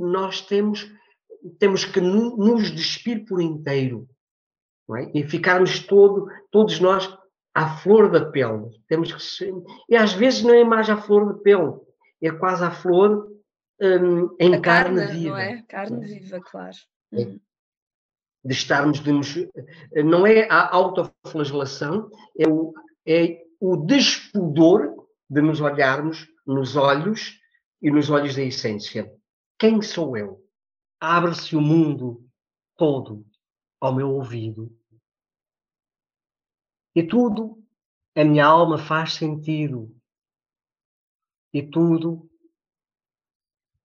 [0.00, 0.90] nós temos,
[1.58, 4.08] temos que nos despir por inteiro
[4.96, 5.10] é?
[5.14, 7.08] e ficarmos todo, todos nós
[7.54, 8.70] à flor da pele.
[8.88, 9.52] Temos que ser,
[9.88, 11.74] e às vezes não é mais à flor da pele,
[12.22, 13.28] é quase à flor
[13.80, 15.30] um, em A carne, carne, viva.
[15.30, 15.62] não é?
[15.68, 16.76] Carne viva, claro.
[17.12, 17.18] É.
[17.18, 17.40] Uhum.
[18.42, 19.34] De estarmos de nos,
[20.02, 22.72] não é a autoflagelação, é o,
[23.06, 24.94] é o despudor
[25.28, 27.38] de nos olharmos nos olhos
[27.82, 29.12] e nos olhos da essência.
[29.60, 30.42] Quem sou eu?
[30.98, 32.26] Abre-se o mundo
[32.78, 33.26] todo
[33.78, 34.74] ao meu ouvido.
[36.96, 37.62] E tudo,
[38.16, 39.94] a minha alma faz sentido.
[41.52, 42.26] E tudo,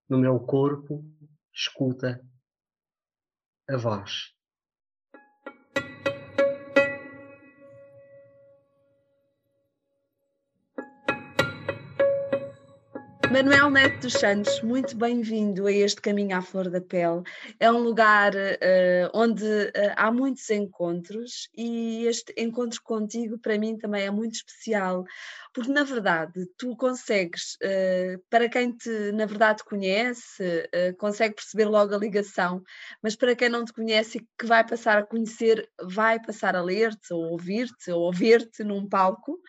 [0.08, 1.04] no meu corpo,
[1.52, 2.26] escuta
[3.68, 4.35] a voz.
[13.32, 17.22] Manuel Neto dos Santos, muito bem-vindo a este Caminho à Flor da Pele.
[17.58, 23.76] É um lugar uh, onde uh, há muitos encontros e este encontro contigo para mim
[23.76, 25.04] também é muito especial,
[25.52, 31.94] porque na verdade tu consegues, uh, para quem te na verdade conhece, consegue perceber logo
[31.94, 32.62] a ligação,
[33.02, 36.62] mas para quem não te conhece e que vai passar a conhecer, vai passar a
[36.62, 39.40] ler-te ou ouvir-te ou ouvir-te num palco.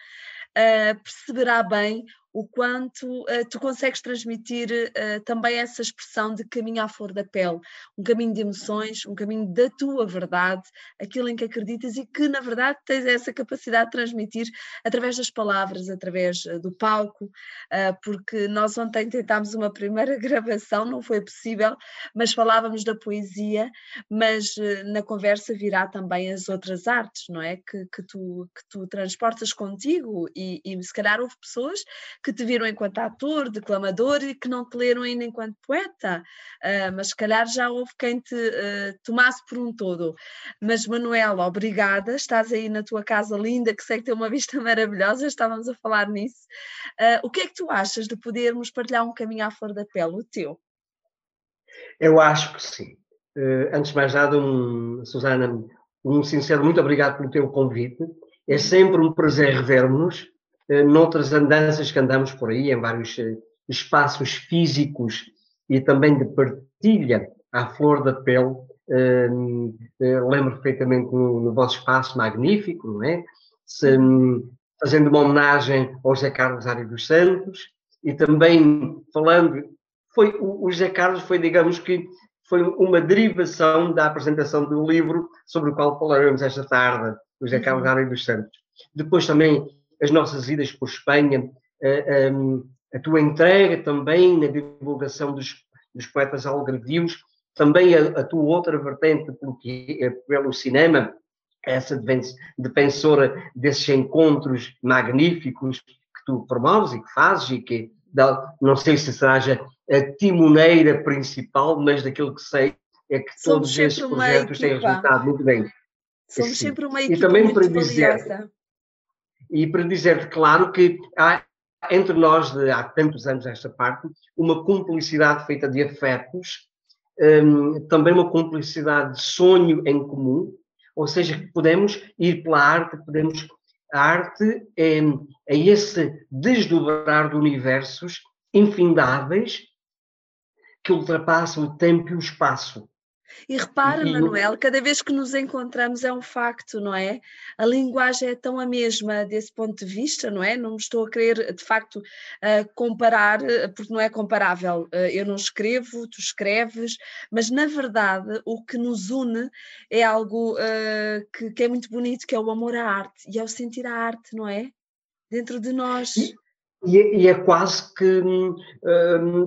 [1.03, 2.03] perceberá bem
[2.38, 7.23] o quanto uh, tu consegues transmitir uh, também essa expressão de caminho à flor da
[7.23, 7.59] pele,
[7.97, 10.61] um caminho de emoções, um caminho da tua verdade,
[11.02, 14.45] aquilo em que acreditas e que na verdade tens essa capacidade de transmitir
[14.85, 17.31] através das palavras, através uh, do palco,
[18.03, 21.75] porque nós ontem tentámos uma primeira gravação, não foi possível,
[22.13, 23.69] mas falávamos da poesia,
[24.09, 27.57] mas na conversa virá também as outras artes, não é?
[27.57, 31.83] Que, que, tu, que tu transportas contigo e, e se calhar houve pessoas
[32.28, 36.22] que te viram enquanto ator, declamador e que não te leram ainda enquanto poeta,
[36.61, 40.14] uh, mas se calhar já houve quem te uh, tomasse por um todo.
[40.61, 44.59] Mas Manuela, obrigada, estás aí na tua casa linda, que sei que tem uma vista
[44.59, 46.46] maravilhosa, estávamos a falar nisso.
[47.00, 49.85] Uh, o que é que tu achas de podermos partilhar um caminho à flor da
[49.85, 50.59] pele, o teu?
[51.97, 52.97] Eu acho que sim.
[53.72, 55.63] antes de mais nada, um, Susana,
[56.03, 58.03] um sincero muito obrigado pelo teu convite.
[58.46, 60.37] É sempre um prazer revermos eh,
[60.69, 63.38] noutras andanças que andamos por aí, em vários eh,
[63.69, 65.25] espaços físicos
[65.69, 68.55] e também de partilha à flor da pele.
[68.89, 69.29] Eh,
[70.00, 73.23] lembro perfeitamente no, no vosso espaço magnífico, não é?
[73.66, 73.97] Se,
[74.79, 77.69] fazendo uma homenagem ao José Carlos Ari dos Santos
[78.03, 79.63] e também falando,
[80.13, 82.06] foi o, José Carlos foi, digamos que,
[82.47, 87.59] foi uma derivação da apresentação do livro sobre o qual falaremos esta tarde, o José
[87.59, 87.91] Carlos uhum.
[87.91, 88.57] Ari dos Santos.
[88.95, 89.67] Depois também
[90.02, 91.50] as nossas idas por Espanha,
[91.84, 95.56] a, a, a tua entrega também na divulgação dos,
[95.94, 97.18] dos poetas algarvios,
[97.56, 99.31] também a, a, tua outra vertente
[100.00, 101.13] é pelo cinema,
[101.66, 102.02] essa
[102.57, 107.91] defensora desses encontros magníficos que tu promoves e que fazes e que
[108.62, 112.75] não sei se será a timoneira principal, mas daquilo que sei
[113.09, 115.66] é que Somos todos esses projetos têm resultado muito bem.
[116.30, 118.52] Somos sempre uma equipa e também muito para dizer, valiosa.
[119.50, 121.44] E para dizer, claro, que há
[121.91, 126.68] entre nós, de, há tantos anos esta parte, uma cumplicidade feita de afetos,
[127.19, 130.53] um, também uma cumplicidade de sonho em comum,
[130.96, 133.47] ou seja, que podemos ir pela arte, podemos.
[133.94, 135.00] A arte é,
[135.47, 138.19] é esse desdobrar de universos
[138.53, 139.62] infindáveis
[140.84, 142.90] que ultrapassam o tempo e o espaço.
[143.47, 147.21] E repara, e, Manuel, cada vez que nos encontramos é um facto, não é?
[147.57, 150.55] A linguagem é tão a mesma desse ponto de vista, não é?
[150.55, 154.88] Não me estou a querer, de facto, uh, comparar, eh, porque não é comparável.
[154.93, 156.97] Uh, eu não escrevo, tu escreves,
[157.31, 159.49] mas na verdade o que nos une
[159.89, 163.39] é algo uh, que, que, é muito bonito, que é o amor à arte e
[163.39, 164.69] ao sentir a arte, não é?
[165.29, 166.15] Dentro de nós.
[166.15, 166.35] E,
[166.85, 168.55] e, é, e é, quase que hum,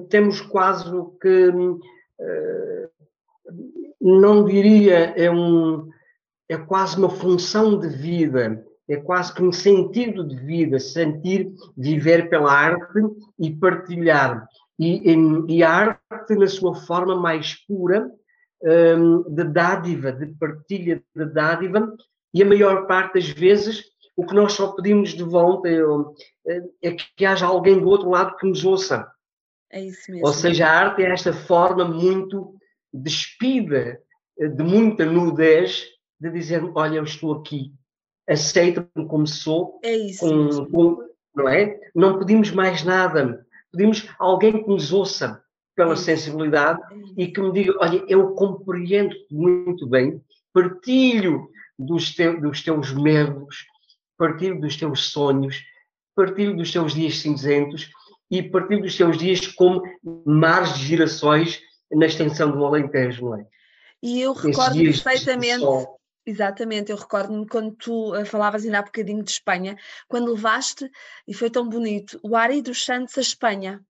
[0.08, 1.80] temos quase o que hum,
[4.00, 5.88] não diria, é, um,
[6.48, 12.28] é quase uma função de vida, é quase que um sentido de vida, sentir, viver
[12.28, 13.00] pela arte
[13.38, 14.46] e partilhar.
[14.78, 15.14] E,
[15.48, 18.10] e a arte, na sua forma mais pura,
[18.62, 21.94] um, de dádiva, de partilha de dádiva,
[22.32, 26.92] e a maior parte das vezes o que nós só pedimos de volta é, é
[26.92, 29.10] que haja alguém do outro lado que nos ouça.
[29.72, 30.26] É isso mesmo.
[30.26, 32.54] Ou seja, a arte é esta forma muito
[32.92, 34.00] despida
[34.38, 35.86] eh, de muita nudez
[36.20, 37.72] de dizer, olha, eu estou aqui,
[38.28, 40.98] aceita-me como sou, é isso com, com,
[41.34, 41.78] não é?
[41.94, 45.42] Não pedimos mais nada, pedimos alguém que nos ouça,
[45.80, 46.78] pela sensibilidade
[47.16, 50.22] e que me diga, olha, eu compreendo muito bem,
[50.52, 51.48] partilho
[51.78, 53.64] dos, te, dos teus medos,
[54.18, 55.64] partilho dos teus sonhos,
[56.14, 57.90] partilho dos teus dias cinzentos
[58.30, 59.82] e partilho dos teus dias como
[60.26, 63.46] mares de girassóis na extensão do Alentejo, não é?
[64.02, 65.64] E eu recordo perfeitamente,
[66.24, 69.76] exatamente, eu recordo-me quando tu uh, falavas ainda há bocadinho de Espanha,
[70.08, 70.90] quando levaste,
[71.28, 73.80] e foi tão bonito, o Ari dos Santos a Espanha.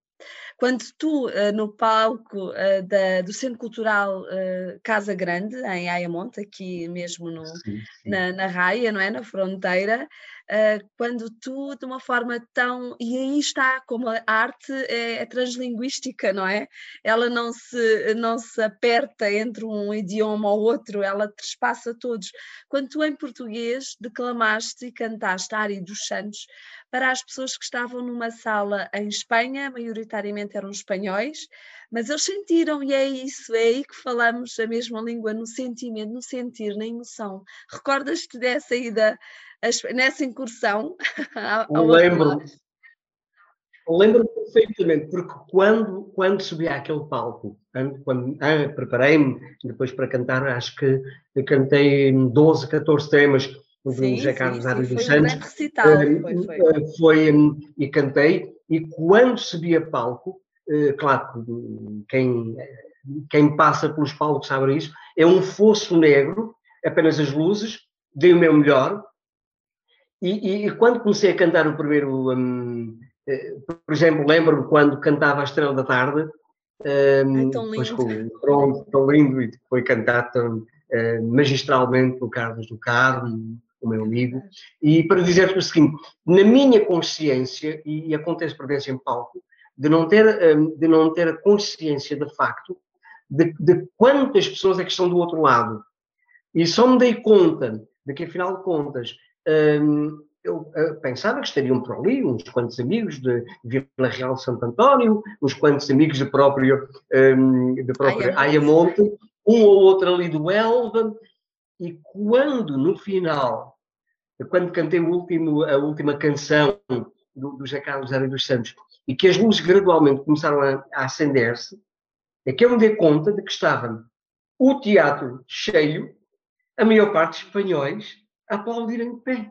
[0.58, 4.25] Quando tu, uh, no palco uh, da, do Centro Cultural
[4.82, 8.11] Casa Grande, em Ayamonte, aqui mesmo no, sim, sim.
[8.11, 9.11] Na, na Raia, não é?
[9.11, 10.08] Na fronteira,
[10.97, 12.97] quando tu, de uma forma tão.
[13.00, 16.67] E aí está, como a arte é, é, translinguística, não é?
[17.05, 22.31] Ela não se, não se aperta entre um idioma ou outro, ela trespassa todos.
[22.69, 26.47] Quando tu, em português, declamaste e cantaste Ari dos Santos,
[26.91, 31.46] para as pessoas que estavam numa sala em Espanha, maioritariamente eram espanhóis,
[31.91, 36.12] mas eles sentiram, e é isso, é aí que falamos a mesma língua, no sentimento,
[36.12, 37.43] no sentir, na emoção.
[37.70, 39.19] Recordas-te dessa ida,
[39.92, 40.96] nessa incursão?
[41.70, 42.44] Lembro-me.
[43.88, 47.58] Lembro-me perfeitamente, porque quando, quando subi àquele palco,
[48.04, 51.02] quando ah, preparei-me depois para cantar, acho que
[51.42, 53.50] cantei 12, 14 temas,
[53.84, 55.34] do sim, José Carlos Árvore dos Santos.
[55.34, 56.60] Recital, uh, foi, foi.
[56.60, 61.44] Uh, foi um, e cantei, e quando subi a palco, uh, claro,
[62.08, 62.56] quem,
[63.30, 66.54] quem passa pelos palcos sabe isso, é um fosso negro,
[66.84, 67.80] apenas as luzes,
[68.14, 69.02] dei o meu melhor,
[70.22, 72.99] e, e, quando comecei a cantar o primeiro, um,
[73.67, 76.28] por exemplo, lembro-me quando cantava a Estrela da Tarde,
[77.26, 77.96] um, tão lindo.
[77.96, 80.67] Com, pronto, tão lindo, e foi cantado tão,
[81.22, 84.43] magistralmente pelo Carlos do Carmo, o meu amigo,
[84.82, 85.96] e para dizer-te o seguinte,
[86.26, 89.43] na minha consciência, e, e acontece por vezes em palco,
[89.76, 92.76] de não ter, hum, de não ter a consciência de facto
[93.31, 95.82] de, de quantas pessoas é que estão do outro lado.
[96.55, 101.48] E só me dei conta de que, afinal de contas, hum, eu, eu pensava que
[101.48, 106.19] estariam por ali uns quantos amigos de Vila Real de Santo António, uns quantos amigos
[106.19, 109.02] de próprio, um, de próprio Ayamonte,
[109.46, 111.14] um ou outro ali do Elva,
[111.78, 113.76] e quando no final,
[114.48, 118.75] quando cantei último, a última canção do, do José Carlos Ari dos Santos,
[119.06, 121.78] e que as luzes gradualmente começaram a, a acender-se,
[122.46, 124.04] é que eu me dei conta de que estava
[124.58, 126.14] o teatro cheio,
[126.76, 128.19] a maior parte espanhóis,
[128.50, 129.50] a aplaudirem de pé.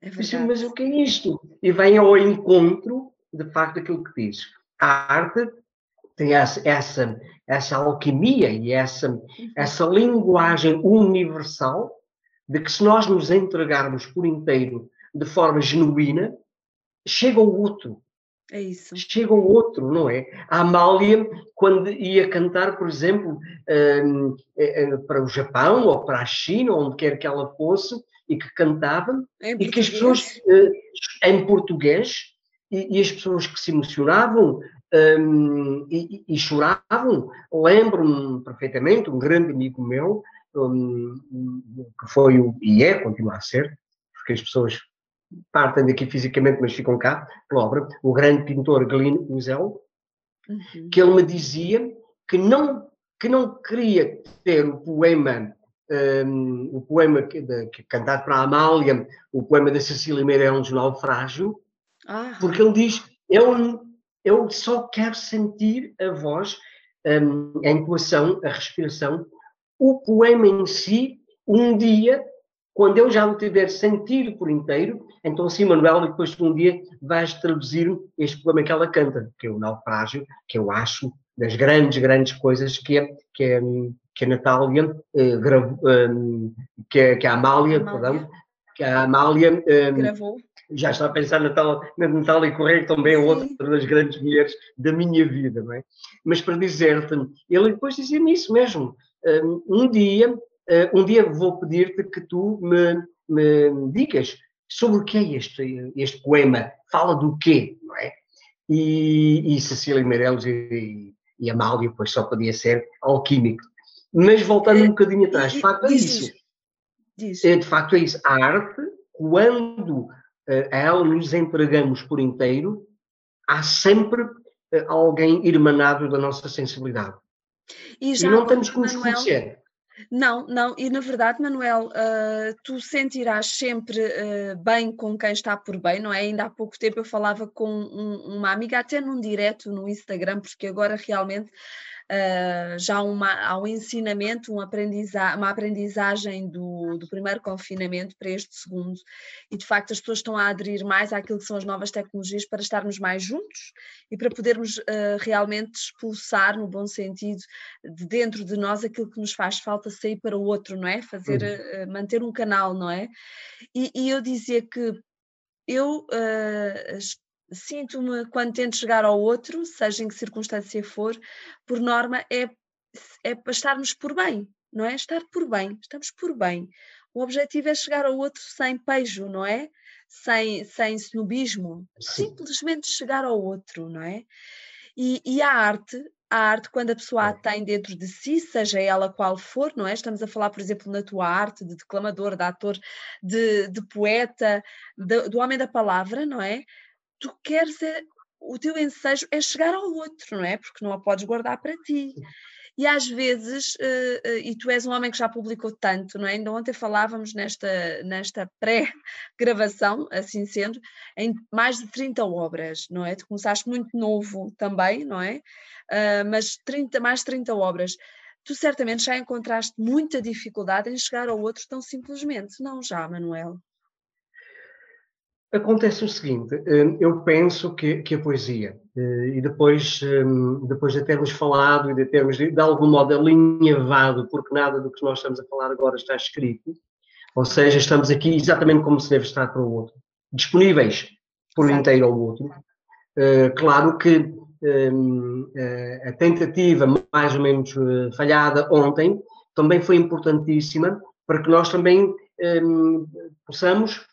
[0.00, 1.40] É Disse, mas o que é isto?
[1.62, 4.46] E vem ao encontro, de facto, daquilo que diz.
[4.80, 5.50] A arte
[6.14, 9.52] tem essa, essa, essa alquimia e essa, uhum.
[9.56, 11.92] essa linguagem universal
[12.48, 16.32] de que se nós nos entregarmos por inteiro de forma genuína,
[17.06, 18.00] chega o outro.
[18.52, 18.94] É isso.
[18.96, 20.26] Chega o outro, não é?
[20.48, 26.20] A Amália, quando ia cantar, por exemplo, um, eh, eh, para o Japão ou para
[26.20, 27.96] a China, onde quer que ela fosse,
[28.28, 30.72] e que cantava, e que as pessoas, uh,
[31.24, 32.34] em português,
[32.70, 34.60] e, e, as pessoas que se emocionavam
[35.18, 37.30] um, e, e, choravam.
[37.52, 40.22] Lembro-me perfeitamente, um grande amigo meu,
[40.54, 41.14] um,
[42.00, 43.78] que foi o, e é, continua a ser,
[44.14, 44.80] porque as pessoas
[45.52, 49.80] partem daqui fisicamente, mas ficam cá, pela obra, o grande pintor Glyn Uzel,
[50.48, 50.88] uhum.
[50.90, 51.92] que ele me dizia
[52.28, 52.88] que não,
[53.20, 55.55] que não queria ter o poema
[55.90, 60.70] um, o poema que, de, que, cantado para a Amália, o poema da Cecília Meirelles,
[60.70, 61.60] Naufrágio,
[62.06, 62.36] ah.
[62.40, 63.82] porque ele diz: eu,
[64.24, 66.56] eu só quero sentir a voz,
[67.06, 69.26] um, a intuação, a respiração,
[69.78, 72.24] o poema em si, um dia,
[72.74, 77.34] quando eu já o tiver sentido por inteiro, então sim, Manuel, depois um dia vais
[77.34, 81.98] traduzir este poema que ela canta, que é o Naufrágio, que eu acho das grandes,
[81.98, 83.60] grandes coisas que é, que é,
[84.16, 86.54] que a Natália eh, gravou, um,
[86.88, 88.00] que, é, que a Amália, Amália.
[88.00, 88.30] perdão,
[88.74, 90.36] que a Amália um, gravou
[90.70, 94.52] já está a pensar na, tal, na Natália Correia, também é outra das grandes mulheres
[94.76, 95.84] da minha vida, não é?
[96.24, 97.14] Mas para dizer-te,
[97.48, 98.96] ele depois dizia-me isso mesmo.
[99.68, 100.34] Um dia,
[100.68, 104.36] eh, um dia vou pedir-te que tu me, me digas
[104.68, 108.12] sobre o que é este, este poema, fala do quê, não é?
[108.68, 113.62] E, e Cecília Meirelles e, e Amália, pois só podia ser alquímico.
[114.12, 116.32] Mas voltando um bocadinho atrás, de facto é isso.
[117.44, 118.20] É, de facto é isso.
[118.24, 118.80] A arte,
[119.12, 120.08] quando
[120.48, 122.86] a ela nos entregamos por inteiro,
[123.48, 124.24] há sempre
[124.88, 127.16] alguém irmanado da nossa sensibilidade.
[128.00, 129.58] E, e não temos nos conhecer.
[130.10, 135.56] Não, não, e na verdade, Manuel, uh, tu sentirás sempre uh, bem com quem está
[135.56, 136.20] por bem, não é?
[136.20, 140.40] Ainda há pouco tempo eu falava com um, uma amiga, até num direto no Instagram,
[140.40, 141.50] porque agora realmente
[142.10, 148.54] uh, já uma, há um ensinamento, um uma aprendizagem do, do primeiro confinamento para este
[148.54, 148.98] segundo,
[149.50, 152.46] e de facto as pessoas estão a aderir mais àquilo que são as novas tecnologias
[152.46, 153.72] para estarmos mais juntos
[154.10, 157.40] e para podermos uh, realmente expulsar, no bom sentido,
[157.84, 161.02] de dentro de nós aquilo que nos faz falta sair para o outro, não é?
[161.02, 163.08] Fazer, uh, manter um canal, não é?
[163.74, 164.92] E, e eu dizia que
[165.66, 166.98] eu uh,
[167.52, 171.18] sinto-me quando tento chegar ao outro, seja em que circunstância for,
[171.64, 172.48] por norma é,
[173.22, 174.94] é para estarmos por bem, não é?
[174.94, 176.68] Estar por bem, estamos por bem.
[177.14, 179.70] O objetivo é chegar ao outro sem pejo, não é?
[180.08, 182.26] Sem, sem snobismo, Sim.
[182.26, 184.24] simplesmente chegar ao outro, não é?
[184.96, 188.80] E, e a arte, a arte, quando a pessoa a tem dentro de si, seja
[188.80, 189.94] ela qual for, não é?
[189.94, 192.78] Estamos a falar, por exemplo, na tua arte de declamador, de ator,
[193.22, 194.62] de, de poeta,
[194.96, 196.64] de, do homem da palavra, não é?
[197.18, 198.02] Tu queres é,
[198.40, 200.56] o teu ensejo é chegar ao outro, não é?
[200.56, 202.14] Porque não a podes guardar para ti.
[202.78, 206.26] E às vezes, uh, uh, e tu és um homem que já publicou tanto, não
[206.28, 206.32] é?
[206.32, 210.78] Ainda ontem falávamos nesta, nesta pré-gravação, assim sendo,
[211.16, 213.14] em mais de 30 obras, não é?
[213.14, 215.40] Tu começaste muito novo também, não é?
[215.90, 217.96] Uh, mas 30, mais de 30 obras.
[218.44, 223.58] Tu certamente já encontraste muita dificuldade em chegar ao outro tão simplesmente, não já, Manuel?
[225.52, 230.92] Acontece o seguinte, hum, eu penso que, que a poesia, eh, e depois, hum, depois
[230.92, 235.04] de termos falado e de termos de, de algum modo alinhavado, porque nada do que
[235.04, 236.72] nós estamos a falar agora está escrito,
[237.34, 239.94] ou seja, estamos aqui exatamente como se deve estar para o outro,
[240.32, 241.08] disponíveis
[241.54, 242.50] por inteiro ao outro.
[243.16, 244.18] Eh, claro que
[244.62, 247.72] hum, eh, a tentativa mais ou menos
[248.16, 249.22] falhada ontem
[249.54, 252.12] também foi importantíssima para que nós também
[253.46, 254.06] possamos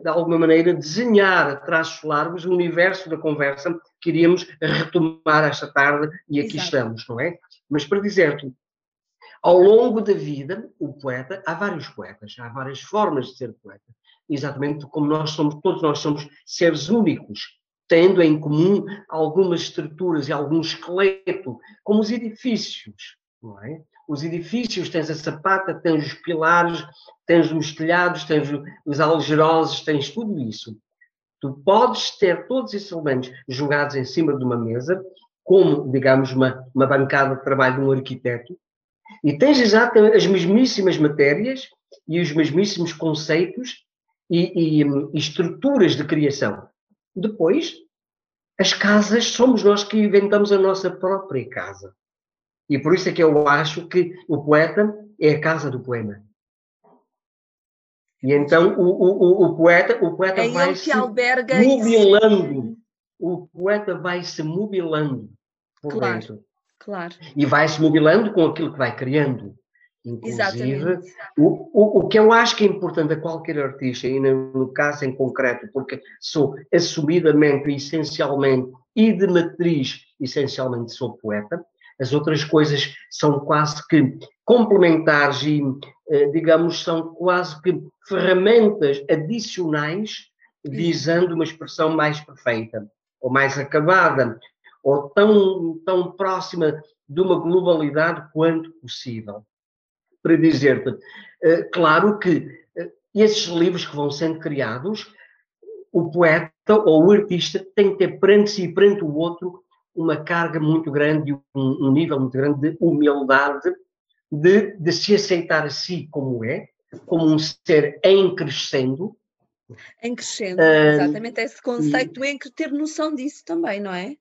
[0.00, 5.70] de alguma maneira, desenhar a traços largos o universo da conversa que iríamos retomar esta
[5.70, 6.64] tarde e aqui Exato.
[6.64, 7.38] estamos, não é?
[7.68, 8.52] Mas para dizer-te,
[9.42, 13.84] ao longo da vida, o poeta, há vários poetas, há várias formas de ser poeta,
[14.28, 17.58] exatamente como nós somos, todos nós somos seres únicos,
[17.88, 23.82] tendo em comum algumas estruturas e algum esqueleto, como os edifícios, não é?
[24.12, 26.84] Os edifícios, tens a sapata, tens os pilares,
[27.26, 28.46] tens os telhados, tens
[28.84, 30.76] os algerosos, tens tudo isso.
[31.40, 35.02] Tu podes ter todos esses elementos jogados em cima de uma mesa,
[35.42, 38.54] como, digamos, uma, uma bancada de trabalho de um arquiteto,
[39.24, 41.70] e tens exatamente as mesmíssimas matérias
[42.06, 43.86] e os mesmíssimos conceitos
[44.28, 46.68] e, e, e estruturas de criação.
[47.16, 47.76] Depois,
[48.60, 51.94] as casas somos nós que inventamos a nossa própria casa.
[52.72, 56.22] E por isso é que eu acho que o poeta é a casa do poema.
[58.22, 62.78] E então o, o, o poeta, o poeta é vai se alberga mobilando.
[63.20, 65.28] O poeta vai se mobilando
[65.82, 66.44] por claro, dentro.
[66.78, 67.14] Claro.
[67.36, 69.54] E vai se mobilando com aquilo que vai criando.
[70.02, 70.98] Inclusive,
[71.36, 75.04] o, o, o que eu acho que é importante a qualquer artista, e no caso
[75.04, 81.62] em concreto, porque sou assumidamente, essencialmente, e de matriz, essencialmente sou poeta,
[82.00, 85.62] as outras coisas são quase que complementares e,
[86.08, 90.30] eh, digamos, são quase que ferramentas adicionais
[90.64, 92.88] visando uma expressão mais perfeita,
[93.20, 94.38] ou mais acabada,
[94.82, 99.44] ou tão, tão próxima de uma globalidade quanto possível.
[100.22, 100.96] Para dizer-te,
[101.42, 105.12] eh, claro que eh, esses livros que vão sendo criados,
[105.92, 109.62] o poeta ou o artista tem que ter perante si e perante o outro
[109.94, 113.74] uma carga muito grande, um, um nível muito grande de humildade,
[114.30, 116.68] de, de se aceitar a si como é,
[117.06, 119.16] como um ser em crescendo.
[120.02, 124.16] Em crescendo, exatamente, esse conceito e, em ter noção disso também, não é?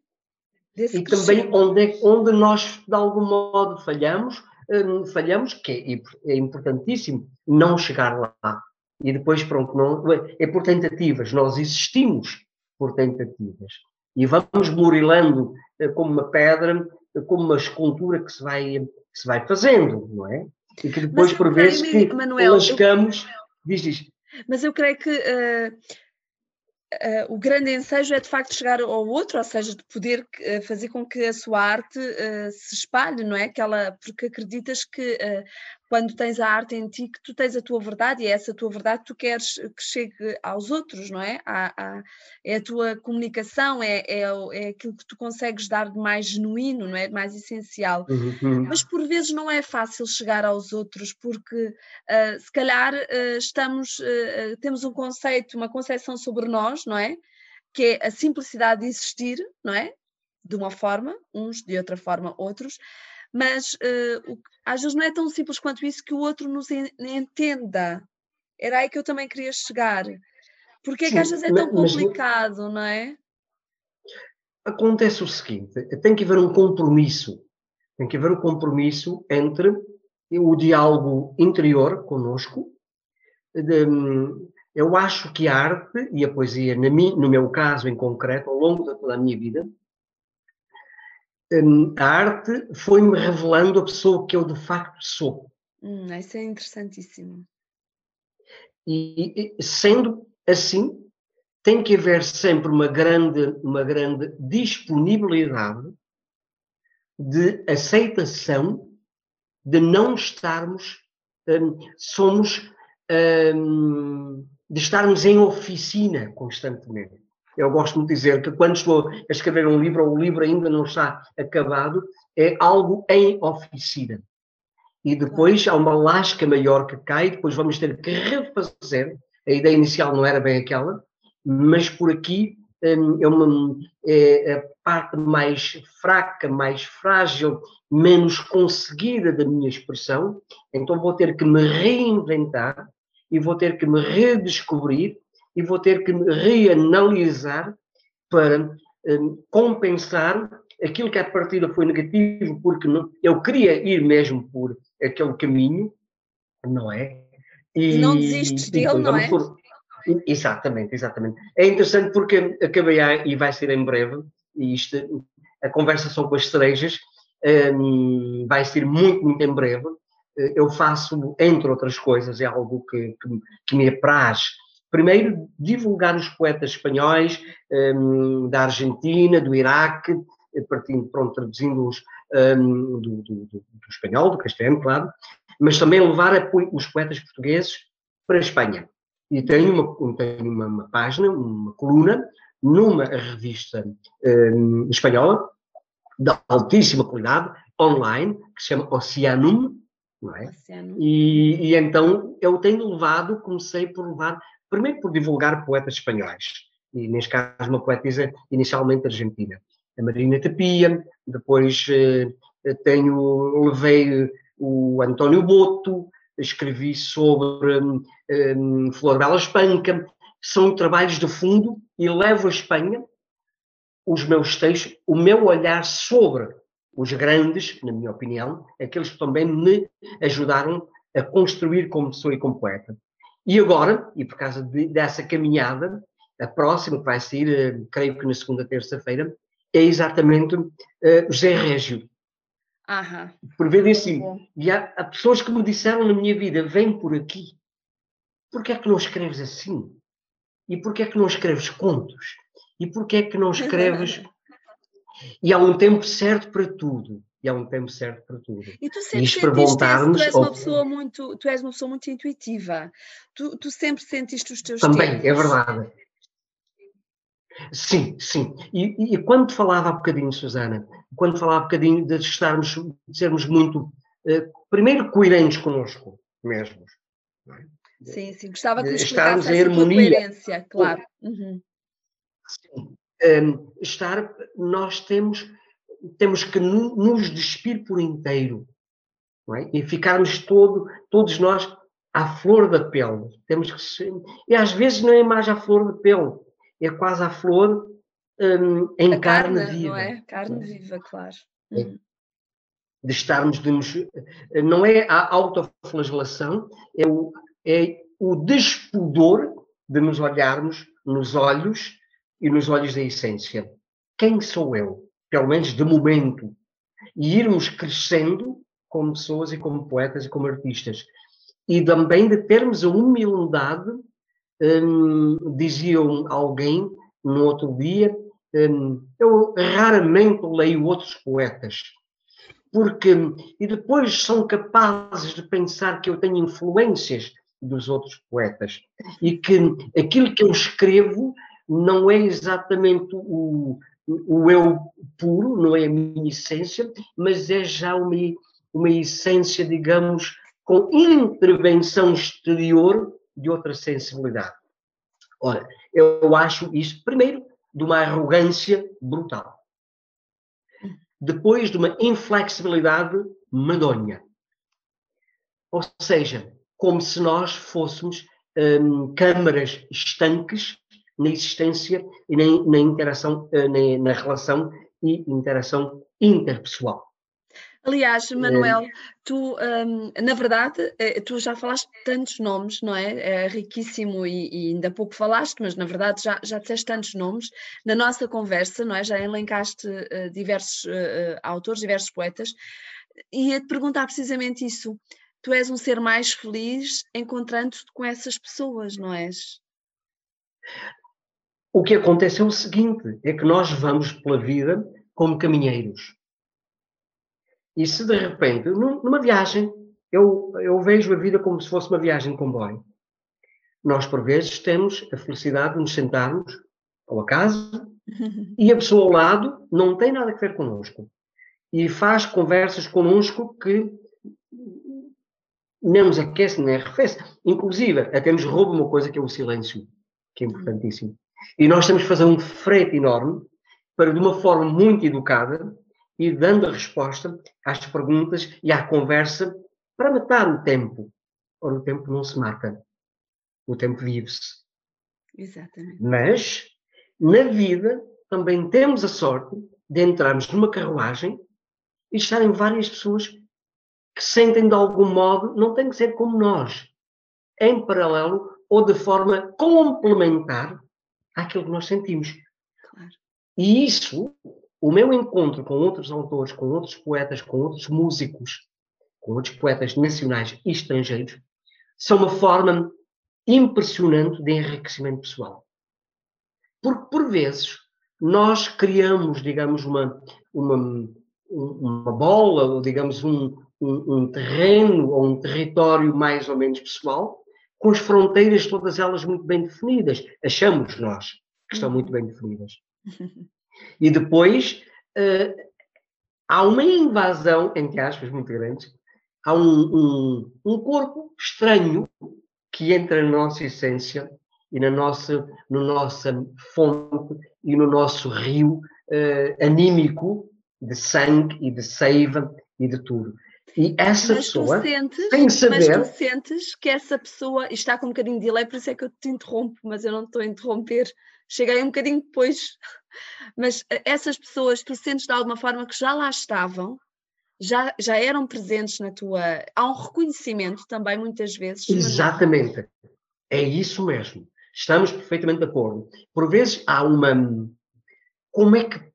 [0.76, 1.52] Desse e crescendo.
[1.52, 7.78] também onde, onde nós, de algum modo, falhamos, um, falhamos, que é, é importantíssimo, não
[7.78, 8.62] chegar lá.
[9.04, 10.04] E depois, pronto, não,
[10.40, 12.46] é por tentativas, nós existimos
[12.78, 13.74] por tentativas
[14.16, 19.20] e vamos burilando eh, como uma pedra, eh, como uma escultura que se vai, que
[19.20, 20.46] se vai fazendo, não é?
[20.84, 23.30] E que depois, por vezes, que Manuel, lascamos, eu...
[23.66, 24.12] diz, diz.
[24.48, 25.74] Mas eu creio que uh,
[26.94, 30.62] uh, o grande ensejo é de facto chegar ao outro, ou seja, de poder uh,
[30.62, 32.00] fazer com que a sua arte
[32.52, 33.50] se espalhe, não é?
[33.50, 35.18] Que ela, porque acreditas que
[35.92, 38.54] quando tens a arte em ti, que tu tens a tua verdade e é essa
[38.54, 41.42] tua verdade que tu queres que chegue aos outros, não é?
[42.46, 44.22] é a tua comunicação, é, é,
[44.54, 47.10] é aquilo que tu consegues dar de mais genuíno, não é?
[47.10, 48.06] De mais essencial.
[48.10, 48.64] Uhum, uhum.
[48.70, 54.00] Mas por vezes não é fácil chegar aos outros, porque uh, se calhar uh, estamos,
[54.00, 57.18] uh, temos um conceito, uma concepção sobre nós, não é?
[57.74, 59.92] Que é a simplicidade de existir, não é?
[60.42, 62.78] De uma forma, uns de outra forma, outros
[63.34, 66.70] mas uh, o, às vezes não é tão simples quanto isso que o outro nos
[66.72, 68.04] entenda.
[68.60, 70.06] Era aí que eu também queria chegar.
[70.84, 73.18] Porque é Sim, que às vezes é tão complicado, não é?
[74.66, 77.44] Acontece o seguinte: tem que haver um compromisso.
[77.98, 79.74] Tem que haver um compromisso entre
[80.32, 82.72] o diálogo interior conosco.
[83.54, 83.86] De,
[84.74, 88.84] eu acho que a arte e a poesia, no meu caso em concreto, ao longo
[88.84, 89.74] da toda a minha vida, Hum,
[91.98, 95.52] a arte foi-me revelando a pessoa que eu de facto sou.
[95.82, 97.46] Hum, isso é interessantíssimo.
[98.88, 101.02] E, e sendo assim,
[101.64, 105.94] tem que haver sempre uma grande, uma grande disponibilidade
[107.18, 108.90] de aceitação
[109.64, 111.00] de não estarmos,
[111.48, 112.72] um, somos,
[113.56, 117.22] um, de estarmos em oficina constantemente.
[117.58, 120.70] Eu gosto de dizer que quando estou a escrever um livro, ou o livro ainda
[120.70, 122.04] não está acabado,
[122.38, 124.22] é algo em oficina.
[125.04, 129.18] E depois há uma lasca maior que cai, depois vamos ter que refazer.
[129.48, 131.04] A ideia inicial não era bem aquela,
[131.44, 137.60] mas por aqui hum, é, uma, é a parte mais fraca, mais frágil,
[137.92, 140.40] menos conseguida da minha expressão.
[140.74, 142.88] Então vou ter que me reinventar
[143.30, 145.18] e vou ter que me redescobrir
[145.56, 147.76] e vou ter que reanalisar
[148.30, 150.50] para um, compensar
[150.84, 155.94] aquilo que à partida foi negativo, porque não, eu queria ir mesmo por aquele caminho,
[156.66, 157.22] não é?
[157.76, 159.28] E não desistes dele, não é?
[159.28, 159.58] Por...
[160.26, 161.40] Exatamente, exatamente.
[161.56, 164.24] É interessante porque acabei a, e vai ser em breve,
[164.56, 165.24] e isto,
[165.64, 167.00] a conversação com as cerejas
[167.74, 169.86] um, vai ser muito, muito em breve.
[170.56, 173.30] Eu faço, entre outras coisas, é algo que, que,
[173.68, 174.50] que me apraz
[174.92, 180.14] Primeiro, divulgar os poetas espanhóis um, da Argentina, do Iraque,
[180.68, 185.10] partindo, pronto, traduzindo-os um, do, do, do, espanhol, do castelhano, claro,
[185.60, 187.78] mas também levar a, os poetas portugueses
[188.28, 188.90] para a Espanha.
[189.30, 192.28] E tenho uma, tenho uma, uma página, uma coluna,
[192.62, 193.84] numa revista
[194.26, 195.50] um, espanhola,
[196.20, 199.80] de altíssima qualidade, online, que se chama Oceanum,
[200.36, 200.52] é?
[201.00, 204.40] E, e, então eu tenho levado, comecei por levar
[204.72, 206.46] Primeiro por divulgar poetas espanhóis,
[206.94, 209.62] e neste caso uma poetisa inicialmente argentina.
[210.00, 212.32] A Marina Tapia, depois eh,
[212.86, 216.08] tenho, levei o António Boto,
[216.38, 220.06] escrevi sobre um, Flor Bela Espanca,
[220.42, 223.04] são trabalhos de fundo e levo a Espanha
[224.06, 226.48] os meus textos, o meu olhar sobre
[226.96, 229.90] os grandes, na minha opinião, aqueles que também me
[230.22, 232.98] ajudaram a construir como pessoa e como poeta.
[233.46, 236.04] E agora, e por causa de, dessa caminhada,
[236.40, 239.36] a próxima que vai sair, uh, creio que na segunda terça-feira,
[239.74, 240.72] é exatamente uh,
[241.30, 242.10] José Régio.
[242.88, 243.34] Aham.
[243.58, 244.22] Por ver assim,
[244.56, 247.58] e há, há, pessoas que me disseram na minha vida, vem por aqui,
[248.52, 249.96] porquê é que não escreves assim?
[250.68, 252.36] E porquê é que não escreves contos?
[252.80, 254.22] E porquê é que não escreves...
[255.42, 258.72] e há um tempo certo para tudo e há um tempo certo para tudo.
[258.80, 262.10] E tu sempre para voltarmos tu és uma pessoa muito, tu és uma pessoa muito
[262.10, 262.92] intuitiva.
[263.34, 265.28] Tu, tu sempre sentiste os teus Também, é tempos.
[265.28, 265.92] é verdade.
[267.72, 268.56] Sim, sim.
[268.74, 272.74] E, e, quando falava há bocadinho, Susana, quando falava há bocadinho de estarmos,
[273.08, 273.92] de sermos muito,
[274.26, 276.92] uh, primeiro, coerentes connosco mesmos.
[277.50, 277.66] É?
[278.04, 278.50] Sim, sim.
[278.50, 280.12] Gostava que nos estarmos em harmonia.
[280.12, 281.04] coerência, claro.
[281.22, 281.62] Uhum.
[282.48, 282.98] Sim.
[283.24, 285.48] Um, estar, nós temos
[286.18, 288.68] temos que nos despir por inteiro
[289.56, 289.70] é?
[289.74, 291.72] e ficarmos todo, todos nós
[292.14, 293.28] à flor da pele.
[293.48, 294.12] Temos que
[294.48, 296.34] e às vezes não é mais à flor da pele,
[296.82, 297.88] é quase à flor
[298.40, 299.90] um, em carne, carne, viva.
[299.90, 300.22] Não é?
[300.28, 301.36] Carne viva, claro.
[301.72, 301.78] É.
[301.78, 302.00] Uhum.
[303.04, 303.96] De estarmos, de nos,
[304.64, 307.34] não é a autoflagelação, é o,
[307.66, 311.98] é o despudor de nos olharmos nos olhos
[312.40, 313.72] e nos olhos da essência.
[314.18, 315.11] Quem sou eu?
[315.32, 316.54] Pelo menos de momento,
[317.16, 321.06] e irmos crescendo como pessoas e como poetas e como artistas.
[321.68, 323.90] E também de termos a humildade,
[324.62, 325.98] um, dizia
[326.30, 326.92] alguém
[327.24, 328.16] no outro dia,
[328.54, 331.82] um, eu raramente leio outros poetas.
[332.72, 333.10] porque
[333.60, 338.82] e depois são capazes de pensar que eu tenho influências dos outros poetas
[339.22, 339.58] e que
[339.98, 341.34] aquilo que eu escrevo
[341.68, 344.80] não é exatamente o, o eu
[345.18, 348.16] puro, não é a minha essência, mas é já uma,
[348.74, 354.54] uma essência, digamos, com intervenção exterior de outra sensibilidade.
[355.42, 359.58] Ora, eu acho isso, primeiro, de uma arrogância brutal.
[361.20, 363.18] Depois, de uma inflexibilidade
[363.52, 364.24] medonha.
[365.72, 368.26] Ou seja, como se nós fôssemos
[368.58, 370.81] hum, câmaras estanques
[371.22, 377.12] na existência e na, na interação, eh, na, na, relação e interação interpessoal.
[377.84, 378.88] Aliás, Manuel,
[379.24, 383.46] tu, um, na verdade, eh, tu já falaste tantos nomes, não é?
[383.46, 387.50] É riquíssimo e, e, ainda pouco falaste, mas na verdade já, já disseste tantos nomes.
[387.84, 389.04] Na nossa conversa, não é?
[389.04, 392.54] Já elencaste uh, diversos uh, autores, diversos poetas,
[393.34, 395.00] e ia te perguntar precisamente isso.
[395.42, 399.60] Tu és um ser mais feliz encontrando-te com essas pessoas, não és?
[401.74, 406.16] O que acontece é o seguinte: é que nós vamos pela vida como caminheiros.
[407.76, 409.72] E se de repente, numa viagem,
[410.12, 412.84] eu, eu vejo a vida como se fosse uma viagem de comboio.
[413.84, 416.54] Nós, por vezes, temos a felicidade de nos sentarmos
[417.08, 417.90] ao acaso
[418.58, 421.10] e a pessoa ao lado não tem nada a ver connosco.
[421.72, 423.90] E faz conversas connosco que
[425.82, 427.18] nem nos aquece nem arrefece.
[427.46, 429.88] Inclusive, até nos rouba uma coisa que é o silêncio,
[430.36, 431.18] que é importantíssimo.
[431.58, 433.42] E nós temos que fazer um frete enorme
[433.96, 435.76] para, de uma forma muito educada,
[436.18, 439.56] ir dando a resposta às perguntas e à conversa
[439.98, 441.12] para matar o tempo.
[441.60, 442.82] Ora, o tempo não se mata.
[443.68, 444.62] O tempo vive-se.
[445.38, 446.02] Exatamente.
[446.02, 446.66] Mas,
[447.20, 449.56] na vida, também temos a sorte
[449.90, 451.40] de entrarmos numa carruagem
[452.12, 456.88] e estarem várias pessoas que sentem de algum modo, não tem que ser como nós,
[457.60, 460.82] em paralelo ou de forma complementar
[461.36, 462.34] àquilo que nós sentimos.
[462.90, 463.12] Claro.
[463.58, 464.34] E isso,
[464.80, 468.68] o meu encontro com outros autores, com outros poetas, com outros músicos,
[469.20, 471.40] com outros poetas nacionais e estrangeiros,
[471.98, 472.92] são uma forma
[473.48, 475.66] impressionante de enriquecimento pessoal.
[476.82, 477.78] Porque, por vezes,
[478.20, 480.22] nós criamos, digamos, uma,
[480.54, 481.08] uma,
[481.50, 487.41] uma bola, ou digamos, um, um, um terreno ou um território mais ou menos pessoal,
[487.82, 490.24] com as fronteiras todas elas muito bem definidas.
[490.46, 491.32] Achamos nós
[491.68, 492.74] que estão muito bem definidas.
[494.00, 494.84] E depois
[495.18, 495.56] uh,
[496.48, 498.86] há uma invasão, entre aspas, muito grande,
[499.44, 502.08] há um, um, um, corpo estranho
[502.72, 504.30] que entra na nossa essência
[504.72, 510.48] e na nossa, no nossa fonte e no nosso rio uh, anímico
[510.80, 513.34] de sangue e de seiva e de tudo.
[513.78, 515.98] E essa mas pessoa, sentes, sem saber...
[515.98, 518.90] Mas tu sentes que essa pessoa, e está com um bocadinho de delay, por isso
[518.90, 521.10] é que eu te interrompo, mas eu não estou a interromper,
[521.48, 522.78] cheguei um bocadinho depois.
[523.58, 526.98] Mas eh, essas pessoas, tu sentes de alguma forma que já lá estavam,
[527.60, 529.66] já, já eram presentes na tua...
[529.76, 531.90] Há um reconhecimento também, muitas vezes.
[531.90, 532.88] Exatamente.
[533.50, 534.48] É isso mesmo.
[534.74, 536.10] Estamos perfeitamente de acordo.
[536.34, 537.36] Por vezes há uma...
[538.52, 539.12] Como é que,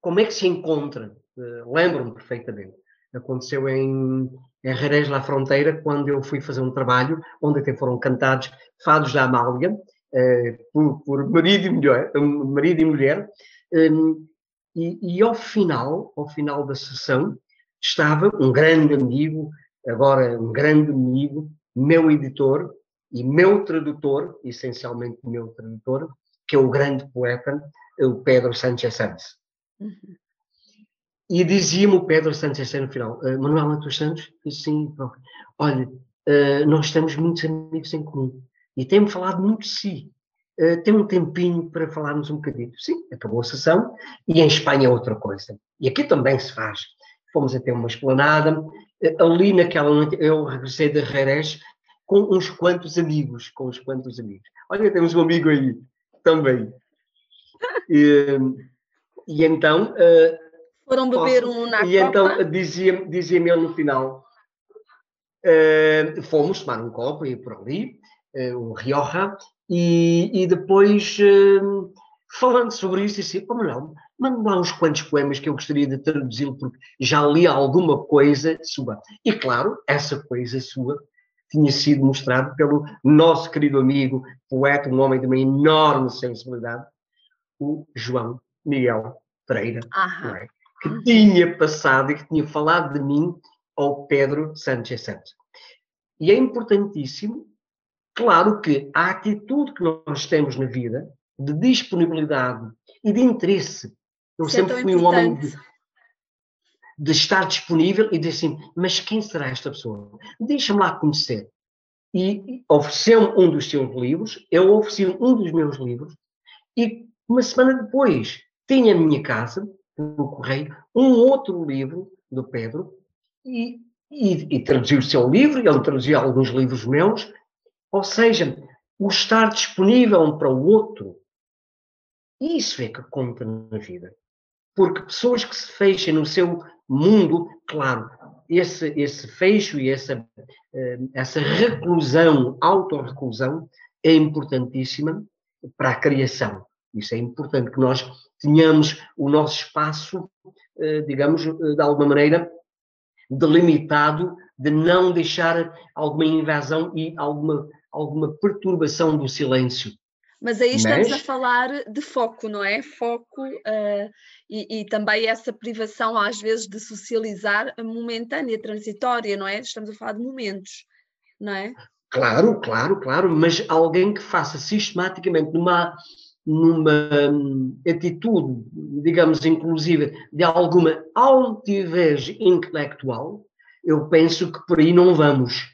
[0.00, 1.16] como é que se encontra?
[1.36, 2.81] Uh, Lembro-me perfeitamente
[3.14, 4.30] aconteceu em,
[4.64, 8.50] em La Fronteira, quando eu fui fazer um trabalho onde até foram cantados
[8.84, 9.76] fados da Amália,
[10.14, 13.28] eh, por, por, marido, e mulher, marido e mulher,
[13.72, 14.26] um,
[14.74, 17.36] e, e, ao final, ao final da sessão,
[17.80, 19.50] estava um grande amigo,
[19.86, 22.74] agora um grande amigo, meu editor
[23.10, 26.08] e meu tradutor, essencialmente meu tradutor,
[26.46, 27.62] que é o grande poeta,
[28.00, 29.36] o Pedro Sánchez Sanz.
[29.80, 30.16] Uhum.
[31.32, 34.94] E dizia-me o Pedro Santos no final, uh, Manuel Matos Santos, disse sim,
[35.58, 38.38] olha, uh, nós temos muitos amigos em comum
[38.76, 40.12] e temos falado muito de si.
[40.60, 42.70] Uh, tem um tempinho para falarmos um bocadinho.
[42.76, 43.94] Sim, acabou a sessão
[44.28, 45.58] e em Espanha é outra coisa.
[45.80, 46.80] E aqui também se faz.
[47.32, 48.60] Fomos até uma esplanada.
[48.60, 51.58] Uh, ali naquela noite eu regressei de Jerez
[52.04, 54.46] com uns quantos amigos, com uns quantos amigos.
[54.70, 55.74] Olha, temos um amigo aí
[56.22, 56.70] também.
[57.88, 58.36] E,
[59.26, 59.94] e então
[60.84, 61.58] foram beber Posso?
[61.58, 64.24] um na E então dizia-me dizia ele no final,
[65.44, 67.98] uh, fomos tomar um copo e por ali,
[68.34, 69.36] uh, um Rioja,
[69.68, 71.92] e, e depois, uh,
[72.38, 75.98] falando sobre isso, disse, oh, Manuel, manda lá uns quantos poemas que eu gostaria de
[75.98, 79.00] traduzi-lo, porque já li alguma coisa sua.
[79.24, 80.96] E claro, essa coisa sua
[81.50, 86.86] tinha sido mostrada pelo nosso querido amigo, poeta, um homem de uma enorme sensibilidade,
[87.58, 89.16] o João Miguel
[89.46, 89.80] Pereira.
[90.36, 90.61] É?
[90.82, 93.34] Que tinha passado e que tinha falado de mim
[93.76, 95.34] ao Pedro Sánchez Santos.
[96.20, 97.46] E é importantíssimo,
[98.14, 102.70] claro que a atitude que nós temos na vida, de disponibilidade
[103.02, 103.94] e de interesse.
[104.38, 105.52] Eu Isso é sempre é fui um homem de,
[106.98, 110.18] de, estar disponível e dizer assim, mas quem será esta pessoa?
[110.38, 111.50] Deixa-me lá conhecer.
[112.14, 116.14] E ofereceu-me um dos seus livros, eu ofereci um dos meus livros,
[116.76, 119.66] e uma semana depois tinha na minha casa,
[120.16, 122.94] no correio, um outro livro do Pedro,
[123.44, 127.32] e, e, e traduziu o seu livro, ele traduziu alguns livros meus,
[127.90, 128.56] ou seja,
[128.98, 131.16] o estar disponível um para o outro,
[132.40, 134.14] isso é que conta na vida.
[134.74, 138.10] Porque pessoas que se fechem no seu mundo, claro,
[138.48, 140.26] esse, esse fecho e essa,
[140.74, 143.68] eh, essa reclusão, autorreclusão,
[144.02, 145.24] é importantíssima
[145.76, 146.66] para a criação.
[146.94, 148.04] Isso é importante que nós
[148.40, 150.30] tenhamos o nosso espaço,
[150.78, 152.50] eh, digamos, eh, de alguma maneira,
[153.30, 159.92] delimitado, de não deixar alguma invasão e alguma, alguma perturbação do silêncio.
[160.40, 161.20] Mas aí estamos Mas...
[161.20, 162.82] a falar de foco, não é?
[162.82, 164.10] Foco uh,
[164.50, 169.60] e, e, também essa privação, às vezes, de socializar momentânea, transitória, não é?
[169.60, 170.84] Estamos a falar de momentos,
[171.40, 171.72] não é?
[172.10, 175.96] Claro, claro, claro, mas alguém que faça sistematicamente numa,
[176.46, 178.64] numa hum, atitude,
[179.02, 183.44] digamos, inclusive, de alguma altivez intelectual,
[183.84, 185.72] eu penso que por aí não vamos.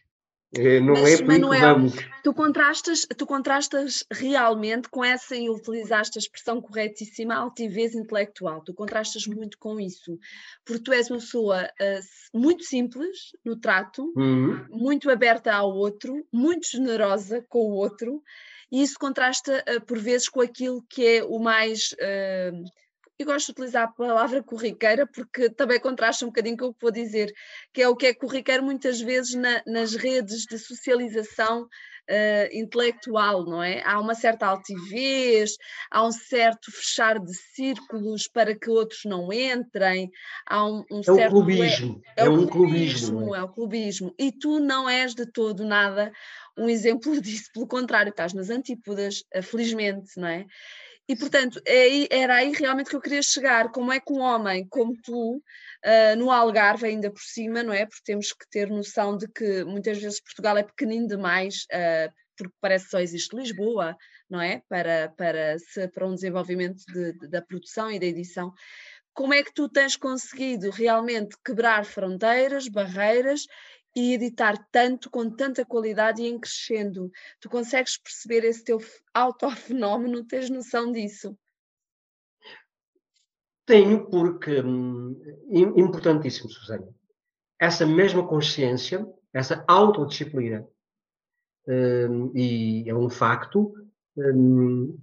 [0.57, 1.94] É, não Mas, é por Manuel, vamos.
[2.24, 8.62] Tu contrastas, tu contrastas realmente com essa, e utilizaste a expressão corretíssima, altivez intelectual.
[8.62, 10.18] Tu contrastas muito com isso,
[10.64, 14.64] porque tu és uma pessoa uh, muito simples no trato, uhum.
[14.70, 18.22] muito aberta ao outro, muito generosa com o outro,
[18.70, 21.92] e isso contrasta uh, por vezes com aquilo que é o mais.
[21.92, 22.64] Uh,
[23.18, 26.81] eu gosto de utilizar a palavra corriqueira porque também contrasta um bocadinho com o que
[26.81, 27.33] vou dizer,
[27.72, 31.68] que é o que é corriqueiro muitas vezes na, nas redes de socialização
[32.09, 33.83] uh, intelectual, não é?
[33.85, 35.57] Há uma certa altivez,
[35.90, 40.11] há um certo fechar de círculos para que outros não entrem,
[40.46, 41.28] há um, um é certo...
[41.28, 42.02] O clubismo.
[42.16, 43.11] É, é um clubismo.
[43.11, 43.38] clubismo é?
[43.38, 44.14] é o clubismo.
[44.18, 46.12] E tu não és de todo nada
[46.59, 50.47] um exemplo disso, pelo contrário, estás nas antípodas, eh, felizmente, não é?
[51.09, 53.73] E, portanto, é, era aí realmente que eu queria chegar.
[53.73, 57.87] Como é que um homem como tu, uh, no Algarve, ainda por cima, não é?
[57.87, 62.55] Porque temos que ter noção de que muitas vezes Portugal é pequenino demais, uh, porque
[62.61, 63.97] parece que só existe Lisboa,
[64.29, 64.62] não é?
[64.68, 65.57] Para, para,
[65.94, 68.53] para um desenvolvimento de, de, da produção e da edição.
[69.14, 73.47] Como é que tu tens conseguido realmente quebrar fronteiras, barreiras
[73.98, 77.11] e editar tanto, com tanta qualidade e em crescendo.
[77.40, 78.78] Tu consegues perceber esse teu
[79.12, 80.24] autofenómeno?
[80.24, 81.37] Tens noção disso?
[83.66, 86.88] Tenho, porque hum, importantíssimo, Susana.
[87.61, 90.64] Essa mesma consciência, essa autodisciplina,
[91.66, 93.74] hum, e é um facto,
[94.16, 94.96] hum,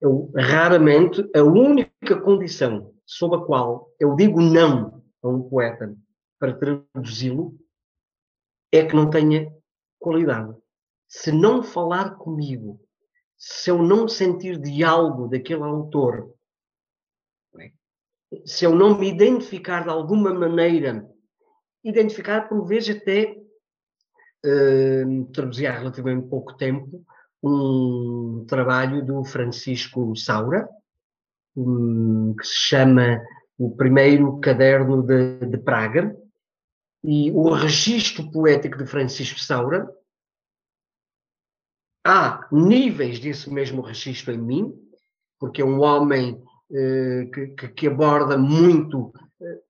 [0.00, 5.94] eu, raramente a única condição sob a qual eu digo não a um poeta
[6.38, 7.61] para traduzi-lo
[8.72, 9.52] é que não tenha
[9.98, 10.56] qualidade.
[11.06, 12.80] Se não falar comigo,
[13.36, 16.32] se eu não sentir diálogo daquele autor,
[17.58, 17.70] é?
[18.46, 21.06] se eu não me identificar de alguma maneira,
[21.84, 23.36] identificar por vezes até,
[24.46, 27.04] uh, traduzi há relativamente pouco tempo,
[27.42, 30.68] um trabalho do Francisco Saura,
[31.56, 33.20] um, que se chama
[33.58, 36.16] O Primeiro Caderno de, de Praga,
[37.04, 39.88] e o registro poético de Francisco Saura,
[42.04, 44.74] há níveis desse mesmo registro em mim,
[45.38, 49.12] porque é um homem eh, que, que, aborda muito.
[49.40, 49.60] Eh,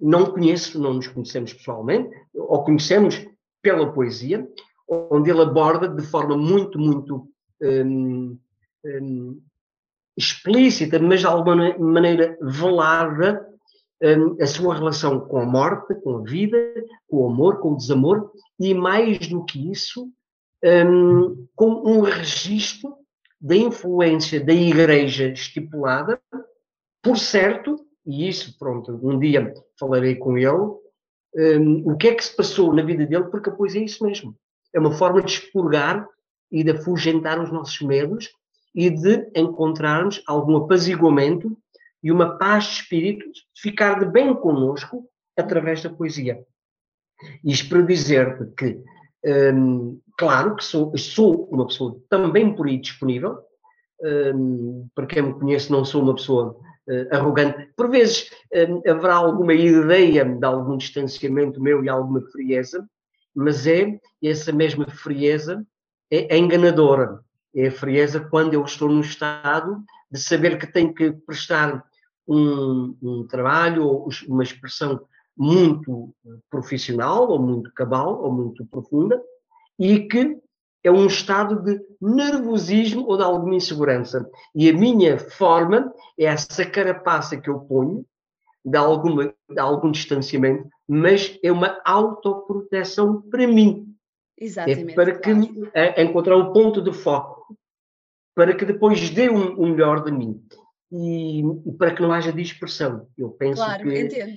[0.00, 3.24] não conheço, não nos conhecemos pessoalmente, ou conhecemos
[3.62, 4.48] pela poesia,
[4.88, 7.28] onde ele aborda de forma muito, muito
[7.62, 8.38] hum,
[8.84, 9.40] hum,
[10.16, 13.46] explícita, mas de alguma maneira velada,
[14.40, 16.56] a sua relação com a morte, com a vida,
[17.08, 20.10] com o amor, com o desamor, e mais do que isso,
[20.64, 22.96] um, com um registro
[23.40, 26.20] da influência da Igreja estipulada,
[27.02, 30.48] por certo, e isso, pronto, um dia falarei com ele,
[31.58, 34.34] um, o que é que se passou na vida dele, porque pois é isso mesmo.
[34.74, 36.06] É uma forma de expurgar
[36.50, 38.30] e de afugentar os nossos medos
[38.74, 41.56] e de encontrarmos algum apaziguamento
[42.02, 46.44] e uma paz de espírito de ficar de bem conosco através da poesia.
[47.44, 48.82] Isto para dizer-te que,
[49.54, 53.38] hum, claro que sou, sou uma pessoa também por aí disponível,
[54.34, 56.56] hum, para quem me conhece, não sou uma pessoa
[56.88, 57.68] uh, arrogante.
[57.76, 62.88] Por vezes uh, haverá alguma ideia de algum distanciamento meu e alguma frieza,
[63.34, 65.64] mas é essa mesma frieza
[66.10, 67.20] é, é enganadora.
[67.54, 71.84] É a frieza quando eu estou num estado de saber que tenho que prestar
[72.26, 75.00] um, um trabalho ou uma expressão
[75.36, 76.14] muito
[76.50, 79.20] profissional, ou muito cabal, ou muito profunda,
[79.78, 80.38] e que
[80.82, 84.28] é um estado de nervosismo ou de alguma insegurança.
[84.54, 88.04] E a minha forma é essa carapaça que eu ponho,
[88.64, 93.94] de, alguma, de algum distanciamento, mas é uma autoproteção para mim.
[94.38, 94.92] Exatamente.
[94.92, 95.30] É para que
[95.74, 97.56] é, encontrar um ponto de foco,
[98.34, 100.42] para que depois dê o um, um melhor de mim.
[100.92, 103.06] E, e, para que não haja dispersão.
[103.16, 104.00] Eu penso claro, que.
[104.00, 104.34] Entendo.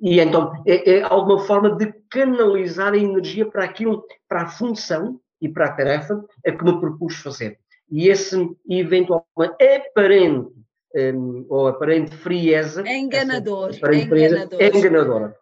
[0.00, 5.20] E então é, é alguma forma de canalizar a energia para aquilo, para a função
[5.40, 7.58] e para a tarefa a que me propus fazer.
[7.90, 8.36] E esse
[8.68, 10.50] eventual aparente
[10.94, 14.60] um, ou aparente frieza é enganador, é enganador.
[14.60, 15.36] É enganadora.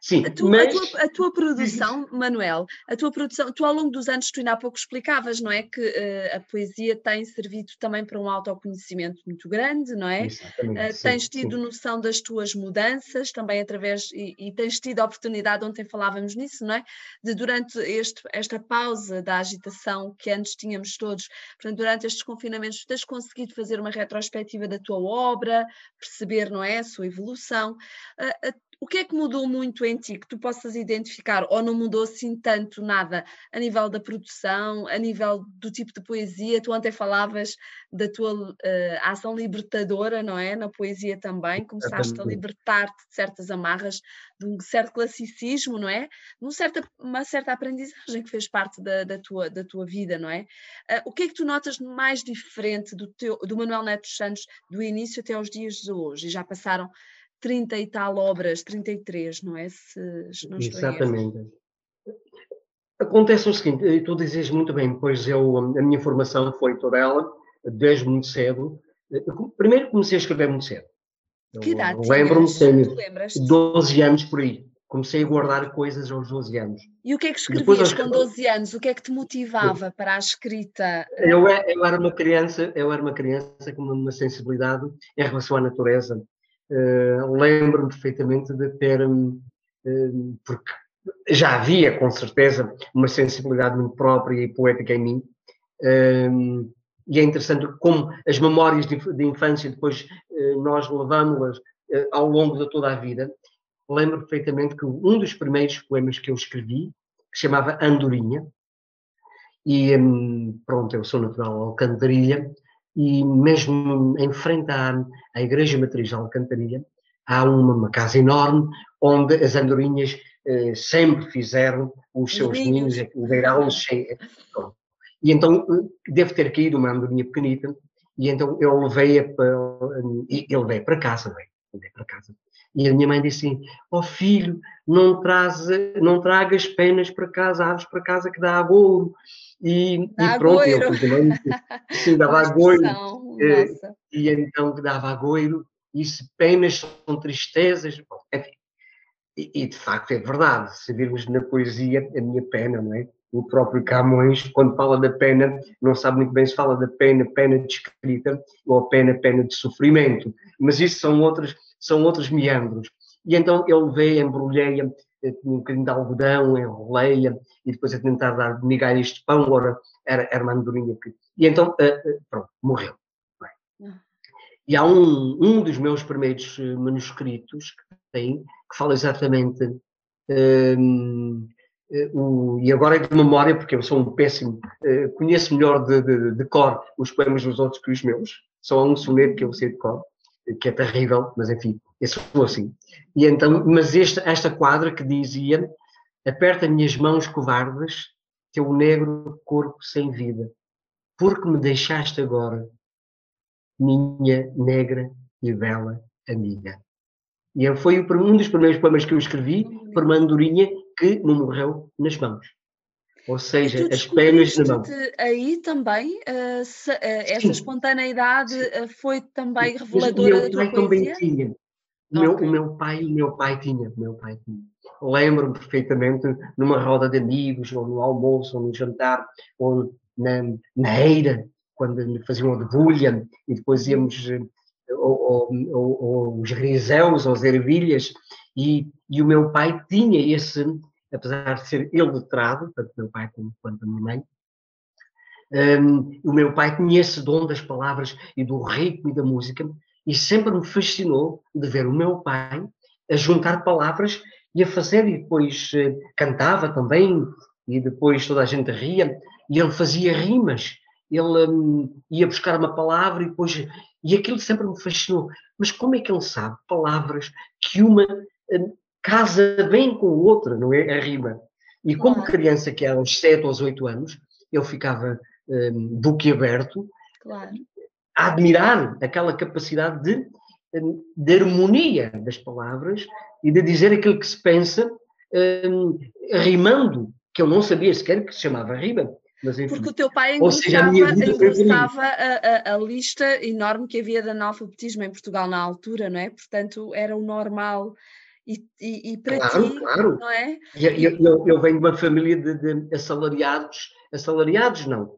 [0.00, 0.66] Sim, a, tu, mas...
[0.66, 4.40] a, tua, a tua, produção, Manuel, a tua produção, tu ao longo dos anos, tu
[4.40, 5.62] ainda há pouco explicavas, não é?
[5.62, 10.26] Que uh, a poesia tem servido também para um autoconhecimento muito grande, não é?
[10.26, 11.62] Uh, sim, tens tido sim.
[11.62, 16.64] noção das tuas mudanças também através, e, e, tens tido a oportunidade, ontem falávamos nisso,
[16.64, 16.84] não é?
[17.22, 21.28] De durante este, esta pausa da agitação que antes tínhamos todos,
[21.60, 25.66] portanto, durante estes confinamentos, tens conseguido fazer uma retrospectiva da tua obra,
[25.98, 26.78] perceber, não é?
[26.78, 27.72] A sua evolução.
[28.20, 31.72] Uh, o que é que mudou muito em ti que tu possas identificar, ou não
[31.72, 36.60] mudou assim tanto nada a nível da produção, a nível do tipo de poesia?
[36.60, 37.56] Tu ontem falavas
[37.90, 38.54] da tua uh,
[39.02, 40.54] ação libertadora, não é?
[40.54, 44.00] Na poesia também, começaste a libertar-te de certas amarras,
[44.38, 46.08] de um certo classicismo, não é?
[46.40, 50.28] De certa, uma certa aprendizagem que fez parte da, da, tua, da tua vida, não
[50.28, 50.42] é?
[50.90, 54.44] Uh, o que é que tu notas mais diferente do, teu, do Manuel Neto Santos
[54.70, 56.26] do início até aos dias de hoje?
[56.26, 56.90] E já passaram
[57.40, 59.68] 30 e tal obras, 33, não é?
[59.68, 61.50] Se, não Exatamente.
[62.98, 67.30] Acontece o seguinte, tu dizes muito bem, pois eu, a minha formação foi toda ela,
[67.64, 68.80] desde muito cedo.
[69.56, 70.86] Primeiro comecei a escrever muito cedo.
[71.60, 72.86] Que idade Lembro-me, tenho
[73.46, 74.66] 12 anos por aí.
[74.88, 76.82] Comecei a guardar coisas aos 12 anos.
[77.04, 78.72] E o que é que escrevias com 12 anos?
[78.72, 81.04] O que é que te motivava para a escrita?
[81.18, 84.86] Eu, eu, era uma criança, eu era uma criança com uma sensibilidade
[85.18, 86.22] em relação à natureza,
[86.68, 89.40] Lembro-me perfeitamente de ter, uh,
[90.44, 90.72] porque
[91.28, 95.22] já havia com certeza uma sensibilidade muito própria e poética em mim,
[95.82, 96.74] uh,
[97.08, 100.08] e é interessante como as memórias de, infância depois
[100.58, 101.60] nós levamos-las
[102.10, 103.30] ao longo de toda a vida.
[103.88, 106.90] Lembro perfeitamente que um dos primeiros poemas que eu escrevi,
[107.32, 108.44] que chamava Andorinha,
[109.64, 109.90] e
[110.64, 112.54] pronto, eu sou natural de Alcantarilha,
[112.96, 115.04] e mesmo em frente à,
[115.34, 116.84] à Igreja Matriz de Alcantarilha,
[117.26, 118.68] há uma, uma, casa enorme
[119.00, 123.86] onde as andorinhas eh, sempre fizeram os seus ninhos, o deirá-los
[125.22, 127.74] E então eh, deve ter caído uma andorinha pequenita,
[128.18, 129.46] e então eu levei-a para,
[130.48, 131.34] eu levei para casa,
[131.74, 132.34] levei para casa.
[132.74, 135.66] E a minha mãe disse assim, ó oh, filho, não, traz,
[136.00, 139.14] não tragas penas para casa, aves para casa que dá agouro.
[139.62, 141.30] E, e pronto, eu continuei,
[141.90, 142.84] sim, dava agoiro,
[143.40, 143.66] eh,
[144.12, 148.50] e então dava agoiro, e se penas são tristezas, bom, enfim.
[149.36, 153.08] E, e, de facto é verdade, se virmos na poesia a minha pena, não é?
[153.32, 157.26] O próprio Camões, quando fala da pena, não sabe muito bem se fala da pena,
[157.34, 162.88] pena de escrita, ou pena, pena de sofrimento, mas isso são outros, são outros meandros.
[163.26, 164.88] E então eu levei, embrulhei-a
[165.44, 170.42] um bocadinho de algodão, enrolei-a, e depois a tentar dar migalhas de pão, ora, era,
[170.42, 171.14] uma andorinha que...
[171.36, 172.94] E então, uh, pronto, morreu.
[173.82, 174.00] Ah.
[174.68, 179.64] E há um, um dos meus primeiros eh, manuscritos que tem, que fala exatamente,
[180.28, 181.46] um,
[181.90, 186.02] uh, e agora é de memória, porque eu sou um péssimo, uh, conheço melhor de,
[186.02, 189.44] de, de, cor os poemas dos outros que os meus, só há um soneto que
[189.44, 190.02] eu sei de cor,
[190.60, 192.74] que é terrível, mas enfim, eu sou assim.
[193.14, 195.68] E então, mas esta, esta quadra que dizia:
[196.26, 198.08] Aperta minhas mãos covardes,
[198.52, 200.50] teu negro corpo sem vida,
[201.18, 202.68] porque me deixaste agora,
[203.78, 205.10] minha negra
[205.42, 206.78] e bela amiga.
[207.54, 211.90] E foi um dos primeiros poemas que eu escrevi para uma andorinha que me morreu
[211.98, 212.46] nas mãos.
[213.26, 214.82] Ou seja, as penas na mão.
[215.18, 221.14] Aí também, uh, se, uh, essa espontaneidade uh, foi também reveladora da tua poesia?
[221.14, 221.56] Tinha.
[222.12, 222.48] O meu, okay.
[222.48, 224.60] o meu pai, o meu pai tinha, o meu pai tinha.
[225.02, 226.26] Lembro-me perfeitamente
[226.56, 229.26] numa roda de amigos, ou no almoço, ou no jantar,
[229.58, 230.42] ou na,
[230.76, 234.28] na eira, quando faziam a debulha, e depois íamos
[234.90, 238.12] ou, ou, ou os riséus, ou as ervilhas,
[238.56, 240.64] e, e o meu pai tinha esse,
[241.12, 243.28] apesar de ser ele letrado, tanto meu pai
[243.60, 244.22] quanto a minha mãe,
[245.52, 249.68] um, o meu pai tinha esse dom das palavras e do ritmo e da música,
[250.06, 252.62] e sempre me fascinou de ver o meu pai
[253.10, 254.22] a juntar palavras
[254.54, 257.24] e a fazer, e depois uh, cantava também,
[257.68, 259.18] e depois toda a gente ria,
[259.50, 260.76] e ele fazia rimas,
[261.10, 263.66] ele um, ia buscar uma palavra e depois.
[264.02, 265.28] E aquilo sempre me fascinou.
[265.58, 267.30] Mas como é que ele sabe palavras
[267.60, 268.06] que uma
[268.50, 270.98] um, casa bem com a outra, não é?
[270.98, 271.40] A rima.
[271.84, 274.18] E como criança, que era aos 7 ou 8 anos,
[274.52, 276.88] eu ficava um, boquiaberto
[277.20, 277.50] claro.
[278.16, 280.26] A admirar aquela capacidade de,
[281.16, 283.06] de harmonia das palavras
[283.44, 284.90] e de dizer aquilo que se pensa,
[285.68, 285.98] um,
[286.32, 289.10] rimando, que eu não sabia sequer que se chamava rima.
[289.44, 294.30] Mas, enfim, Porque o teu pai engrossava a, a, a, lista enorme que havia de
[294.30, 296.30] analfabetismo em Portugal na altura, não é?
[296.30, 297.94] Portanto, era o normal.
[298.46, 300.18] E, e, e para claro, ti, claro.
[300.18, 300.58] não é?
[300.74, 305.16] Eu, eu, eu, venho de uma família de, de assalariados, assalariados não,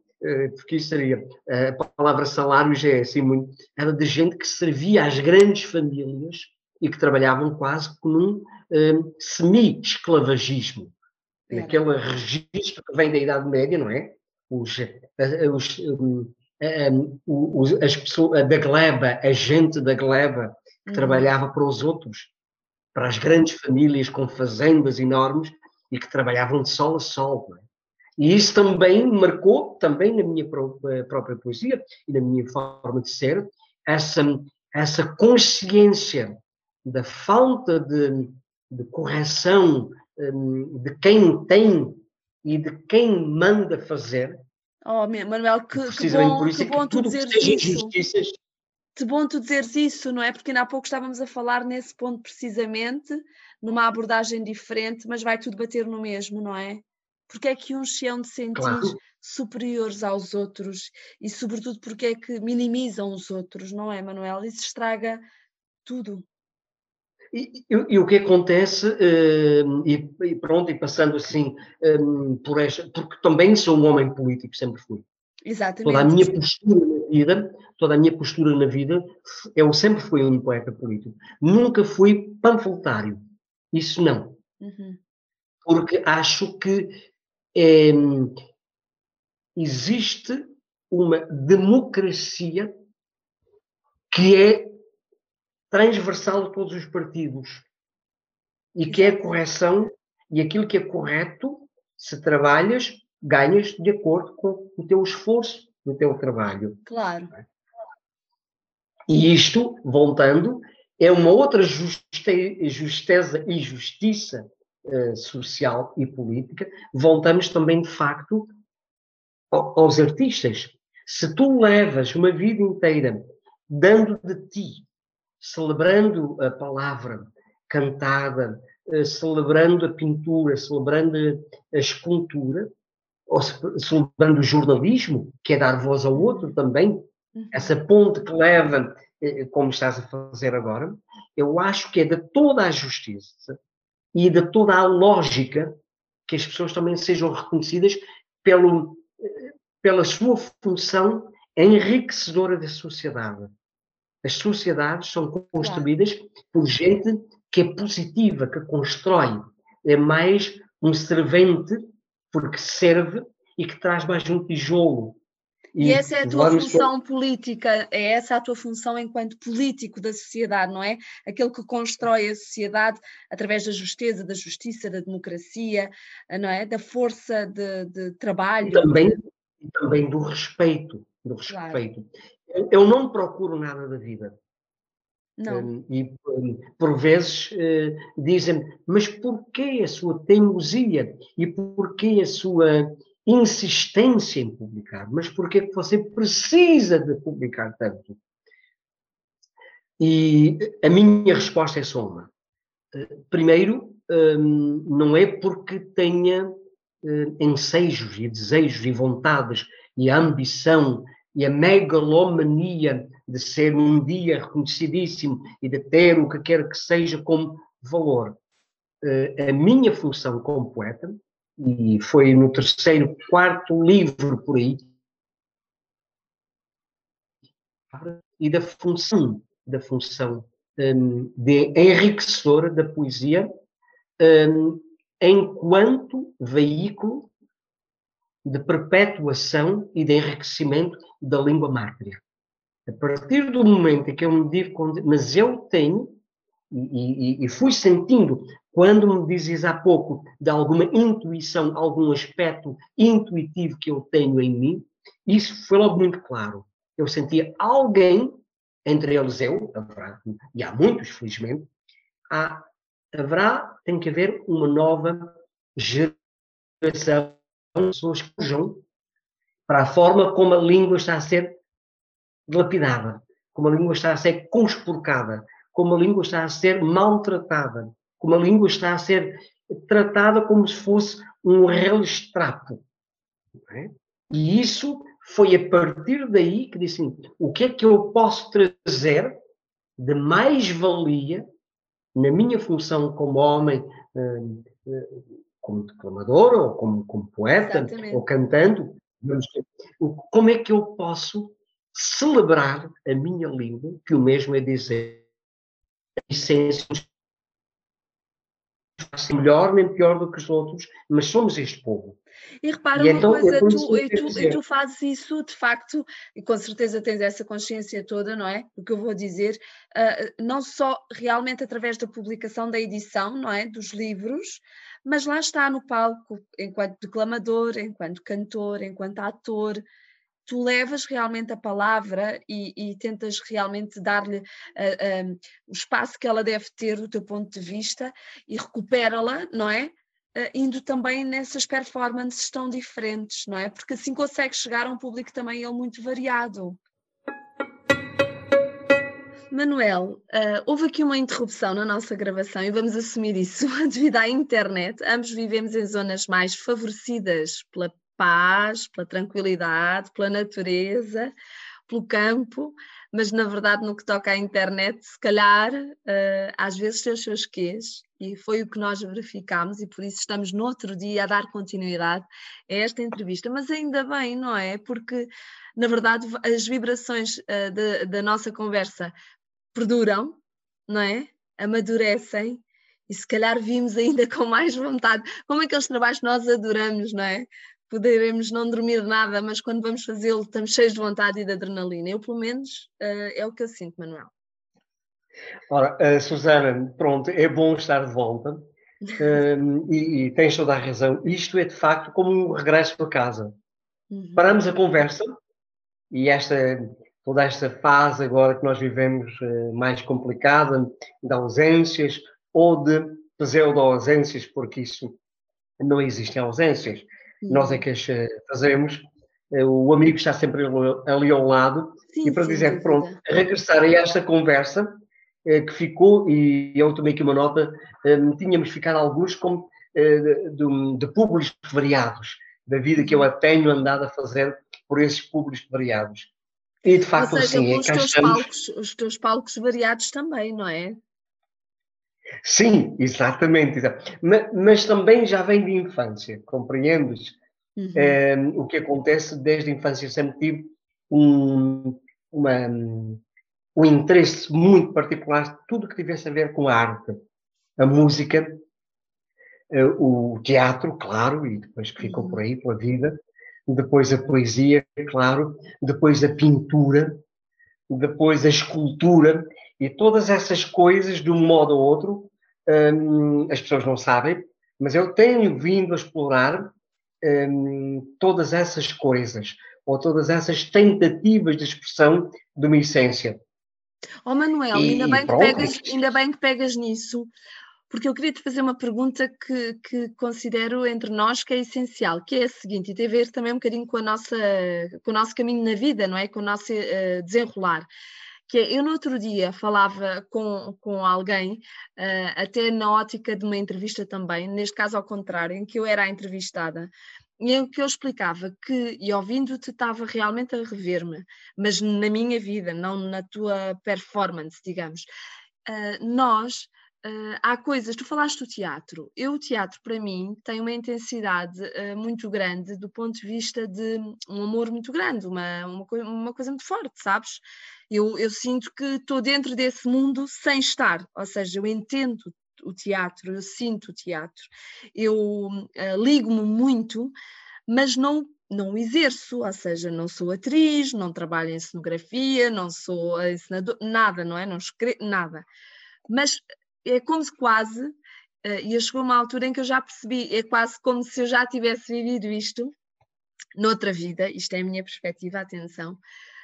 [0.48, 4.46] porque isso seria, eh, a palavra salário já é assim muito, era de gente que
[4.46, 6.38] servia às grandes famílias
[6.80, 10.92] e que trabalhavam quase com um um, semi-esclavagismo,
[11.50, 11.56] é.
[11.56, 14.12] naquele registro que vem da Idade Média, não é?
[14.50, 16.32] Os, eh, os, um,
[17.26, 20.54] os, as pessoas da gleba, a gente da gleba
[20.84, 20.94] que uhum.
[20.94, 22.28] trabalhava para os outros,
[22.94, 25.50] para as grandes famílias com fazendas enormes
[25.92, 27.46] e que trabalhavam de sol a sol.
[27.50, 27.60] Não é?
[28.18, 33.10] E isso também marcou, também na minha própria, própria poesia e na minha forma de
[33.10, 33.48] ser,
[33.86, 34.22] essa,
[34.74, 36.36] essa consciência
[36.84, 38.28] da falta de,
[38.70, 41.94] de correção um, de quem tem
[42.44, 44.38] e de quem manda fazer.
[44.84, 47.88] Oh, Manuel, que, que bom, por isso que, é bom tu dizeres isso.
[48.96, 50.32] Que bom tu dizeres isso, não é?
[50.32, 53.14] Porque ainda há pouco estávamos a falar nesse ponto precisamente,
[53.62, 56.80] numa abordagem diferente, mas vai tudo bater no mesmo, não é?
[57.28, 58.98] Porque é que uns se hão de sentir claro.
[59.20, 64.44] superiores aos outros e, sobretudo, porque é que minimizam os outros, não é, Manuel?
[64.44, 65.20] Isso estraga
[65.84, 66.24] tudo.
[67.32, 72.58] E, e, e, o que acontece, uh, e, e, pronto, e passando assim um, por
[72.58, 75.00] esta, porque também sou um homem político, sempre fui.
[75.44, 75.84] Exatamente.
[75.84, 79.04] Toda a minha postura na vida, toda a minha postura na vida,
[79.54, 81.14] eu sempre fui um poeta político.
[81.40, 83.20] Nunca fui panfletário.
[83.72, 84.36] Isso não.
[84.60, 84.96] Uhum.
[85.64, 86.88] Porque acho que
[87.58, 87.90] é,
[89.56, 90.46] existe
[90.88, 92.72] uma democracia
[94.14, 94.68] que é
[95.68, 97.64] transversal a todos os partidos
[98.74, 99.90] e que é a correção
[100.30, 105.96] e aquilo que é correto, se trabalhas, ganhas de acordo com o teu esforço no
[105.96, 106.78] teu trabalho.
[106.84, 107.28] Claro.
[109.08, 110.60] E isto, voltando,
[111.00, 114.48] é uma outra juste, justeza e justiça
[114.88, 118.46] uh, social e política, voltamos também, de facto,
[119.50, 120.70] aos artistas.
[121.06, 123.24] Se tu levas uma vida inteira
[123.68, 124.86] dando de ti,
[125.40, 127.26] celebrando a palavra
[127.68, 131.16] cantada, uh, celebrando a pintura, celebrando
[131.74, 132.68] a escultura,
[133.28, 136.90] ou celebrando o jornalismo, que é dar voz ao outro também,
[137.34, 137.48] uhum.
[137.52, 140.94] essa ponte que leva, eh, como estás a fazer agora,
[141.36, 143.58] eu acho que é de toda a justiça
[144.14, 145.74] e de toda a lógica
[146.26, 147.96] que as pessoas também sejam reconhecidas
[148.42, 148.96] pelo,
[149.82, 153.48] pela sua função enriquecedora da sociedade.
[154.24, 156.18] As sociedades são construídas
[156.52, 157.18] por gente
[157.50, 159.40] que é positiva, que constrói.
[159.86, 161.74] É mais um servente
[162.32, 163.22] porque serve
[163.56, 165.17] e que traz mais um tijolo
[165.74, 170.00] e, e essa é a tua função política, é essa a tua função enquanto político
[170.00, 170.98] da sociedade, não é?
[171.26, 173.00] Aquele que constrói a sociedade
[173.30, 175.90] através da justeza, da justiça, da democracia,
[176.40, 176.66] não é?
[176.66, 178.72] Da força de, de trabalho.
[178.72, 179.16] Também,
[179.72, 182.04] também do respeito, do respeito.
[182.52, 182.68] Claro.
[182.72, 184.38] Eu não procuro nada da vida.
[185.38, 185.60] Não.
[185.60, 192.26] Hum, e hum, por vezes uh, dizem mas porquê a sua teimosia e porquê a
[192.26, 192.92] sua
[193.28, 198.16] insistência em publicar, mas porque é que você precisa de publicar tanto?
[200.00, 202.30] E a minha resposta é só uma.
[202.94, 206.50] Eh, primeiro, hum, não é porque tenha
[207.04, 211.04] eh, ensejos e desejos e vontades e a ambição
[211.34, 216.78] e a megalomania de ser um dia reconhecidíssimo e de ter o que quer que
[216.78, 218.38] seja como valor.
[219.04, 221.14] Eh, a minha função como poeta
[221.58, 224.78] e foi no terceiro, quarto livro por aí,
[228.38, 230.44] e da função da função
[230.78, 233.50] um, de enriquecedora da poesia
[234.20, 234.80] um,
[235.20, 237.30] enquanto veículo
[238.44, 242.22] de perpetuação e de enriquecimento da língua mártir.
[242.88, 246.17] A partir do momento em que eu me digo, mas eu tenho,
[246.70, 252.76] e, e, e fui sentindo, quando me dizes há pouco de alguma intuição, algum aspecto
[252.96, 254.86] intuitivo que eu tenho em mim,
[255.26, 256.64] isso foi logo muito claro.
[256.96, 258.32] Eu sentia alguém,
[258.84, 260.20] entre eles eu, haverá,
[260.54, 261.66] e há muitos, felizmente,
[262.30, 262.64] há,
[263.14, 265.34] haverá, tem que haver uma nova
[265.76, 267.34] geração
[267.76, 268.76] de pessoas que fujam
[269.66, 271.56] para a forma como a língua está a ser
[272.48, 275.44] dilapidada, como a língua está a ser conspurcada,
[275.78, 279.38] como a língua está a ser maltratada, como a língua está a ser
[279.86, 282.82] tratada como se fosse um relstrapo.
[283.70, 283.88] É?
[284.32, 285.00] E isso
[285.36, 289.38] foi a partir daí que disse assim, o que é que eu posso trazer
[289.96, 291.46] de mais-valia
[292.12, 293.80] na minha função como homem,
[294.16, 294.42] eh,
[294.88, 295.08] eh,
[295.60, 298.16] como declamador, ou como, como poeta, Exatamente.
[298.16, 298.96] ou cantando,
[300.32, 301.52] como é que eu posso
[301.94, 305.17] celebrar a minha língua, que o mesmo é dizer
[306.28, 306.86] essência
[309.32, 312.18] melhor nem pior do que os outros, mas somos este povo.
[312.62, 315.54] E repara e uma então, coisa, é tu, e, tu, e tu fazes isso de
[315.54, 316.04] facto,
[316.36, 318.64] e com certeza tens essa consciência toda, não é?
[318.76, 319.58] O que eu vou dizer,
[319.96, 323.66] uh, não só realmente através da publicação da edição, não é?
[323.66, 324.60] Dos livros,
[325.04, 329.74] mas lá está no palco, enquanto declamador, enquanto cantor, enquanto ator,
[330.48, 336.26] tu levas realmente a palavra e, e tentas realmente dar-lhe uh, uh, o espaço que
[336.26, 338.10] ela deve ter do teu ponto de vista
[338.48, 339.92] e recupera-la, não é?
[340.36, 343.68] Uh, indo também nessas performances tão diferentes, não é?
[343.68, 346.74] Porque assim consegues chegar a um público também ele muito variado.
[349.52, 354.26] Manuel, uh, houve aqui uma interrupção na nossa gravação e vamos assumir isso devido à
[354.26, 355.02] internet.
[355.04, 361.32] Ambos vivemos em zonas mais favorecidas pela paz, pela tranquilidade, pela natureza,
[361.88, 362.74] pelo campo,
[363.12, 367.22] mas na verdade no que toca à internet, se calhar uh, às vezes tem os
[367.22, 371.22] seus quês e foi o que nós verificámos e por isso estamos no outro dia
[371.22, 372.26] a dar continuidade
[372.70, 374.76] a esta entrevista, mas ainda bem, não é?
[374.76, 375.26] Porque
[375.74, 379.12] na verdade as vibrações uh, de, da nossa conversa
[379.72, 380.36] perduram,
[380.86, 381.26] não é?
[381.56, 382.62] Amadurecem
[383.08, 387.24] e se calhar vimos ainda com mais vontade, como aqueles trabalhos que nós adoramos, não
[387.24, 387.46] é?
[387.90, 392.10] Poderemos não dormir nada, mas quando vamos fazê-lo estamos cheios de vontade e de adrenalina.
[392.10, 394.26] Eu, pelo menos, uh, é o que eu sinto, Manuel.
[395.70, 400.78] Ora, uh, Susana, pronto, é bom estar de volta uh, e, e, tens toda a
[400.78, 401.22] razão.
[401.24, 403.54] Isto é, de facto, como um regresso a casa.
[404.10, 404.32] Uhum.
[404.34, 405.24] Paramos a conversa
[406.10, 406.56] e esta,
[407.24, 410.90] toda esta fase agora que nós vivemos uh, mais complicada,
[411.22, 412.20] de ausências
[412.52, 413.06] ou de
[413.38, 415.14] pseudo-ausências, porque isso
[415.80, 417.04] não existem ausências
[417.42, 419.00] nós é que as eh, fazemos.
[419.52, 420.64] Eh, o amigo está sempre
[421.06, 421.92] ali ao lado.
[422.12, 424.92] Sim, e para sim, dizer, pronto, regressar a esta conversa
[425.46, 427.72] eh, que ficou, e eu tomei aqui uma nota,
[428.38, 432.36] tínhamos ficado alguns como de, de públicos variados,
[432.66, 436.28] da vida que eu a tenho andado a fazer por esses públicos variados.
[436.84, 440.54] E de facto, Ou seja, sim, é os, teus palcos, os teus palcos variados também,
[440.54, 440.94] não é?
[442.42, 443.80] Sim, exatamente.
[444.22, 447.32] Mas, mas, também já vem de infância, compreendes?
[447.76, 447.92] Uhum.
[447.94, 450.64] É, o que acontece desde a infância, sempre tive
[451.10, 451.98] um,
[452.32, 452.68] uma,
[453.76, 457.12] um interesse muito particular, tudo que tivesse a ver com a arte,
[457.78, 458.46] a música,
[459.70, 462.30] eh, o teatro, claro, e depois que ficou uhum.
[462.30, 463.18] por aí pela vida,
[463.66, 467.16] depois a poesia, claro, depois a pintura,
[467.88, 469.46] depois a escultura,
[469.80, 472.30] e todas essas coisas, de um modo ou outro,
[472.68, 474.42] hum, as pessoas não sabem,
[474.78, 476.72] mas eu tenho vindo a explorar
[477.24, 479.54] hum, todas essas coisas,
[479.86, 483.40] ou todas essas tentativas de expressão de uma essência.
[484.24, 487.26] Oh Manuel, e, ainda, bem pronto, que pegas, ainda bem que pegas nisso,
[487.88, 492.24] porque eu queria te fazer uma pergunta que, que, considero entre nós que é essencial,
[492.24, 494.36] que é a seguinte, e tem a ver também um bocadinho com, a nossa,
[495.02, 496.28] com o nosso caminho na vida, não é?
[496.28, 497.86] Com o nosso uh, desenrolar
[498.48, 501.52] que eu no outro dia falava com, com alguém,
[501.98, 505.86] uh, até na ótica de uma entrevista também, neste caso ao contrário, em que eu
[505.86, 506.88] era a entrevistada,
[507.40, 511.24] e em que eu explicava que, e ouvindo-te, estava realmente a rever-me,
[511.56, 515.02] mas na minha vida, não na tua performance, digamos.
[515.68, 516.68] Uh, nós
[517.06, 519.10] Uh, há coisas, tu falaste do teatro.
[519.16, 523.68] Eu, o teatro, para mim, tem uma intensidade uh, muito grande do ponto de vista
[523.68, 527.38] de um amor muito grande, uma, uma, uma coisa muito forte, sabes?
[527.90, 532.18] Eu, eu sinto que estou dentro desse mundo sem estar, ou seja, eu entendo
[532.62, 534.42] o teatro, eu sinto o teatro,
[534.94, 537.10] eu uh, ligo-me muito,
[537.66, 543.22] mas não não exerço, ou seja, não sou atriz, não trabalho em cenografia, não sou
[543.22, 544.46] ensinador, nada, não é?
[544.46, 545.44] Não escrevo nada.
[546.08, 546.40] Mas
[546.82, 550.42] é como se quase, uh, e chegou uma altura em que eu já percebi, é
[550.42, 552.74] quase como se eu já tivesse vivido isto
[553.54, 555.98] noutra vida, isto é a minha perspectiva, atenção,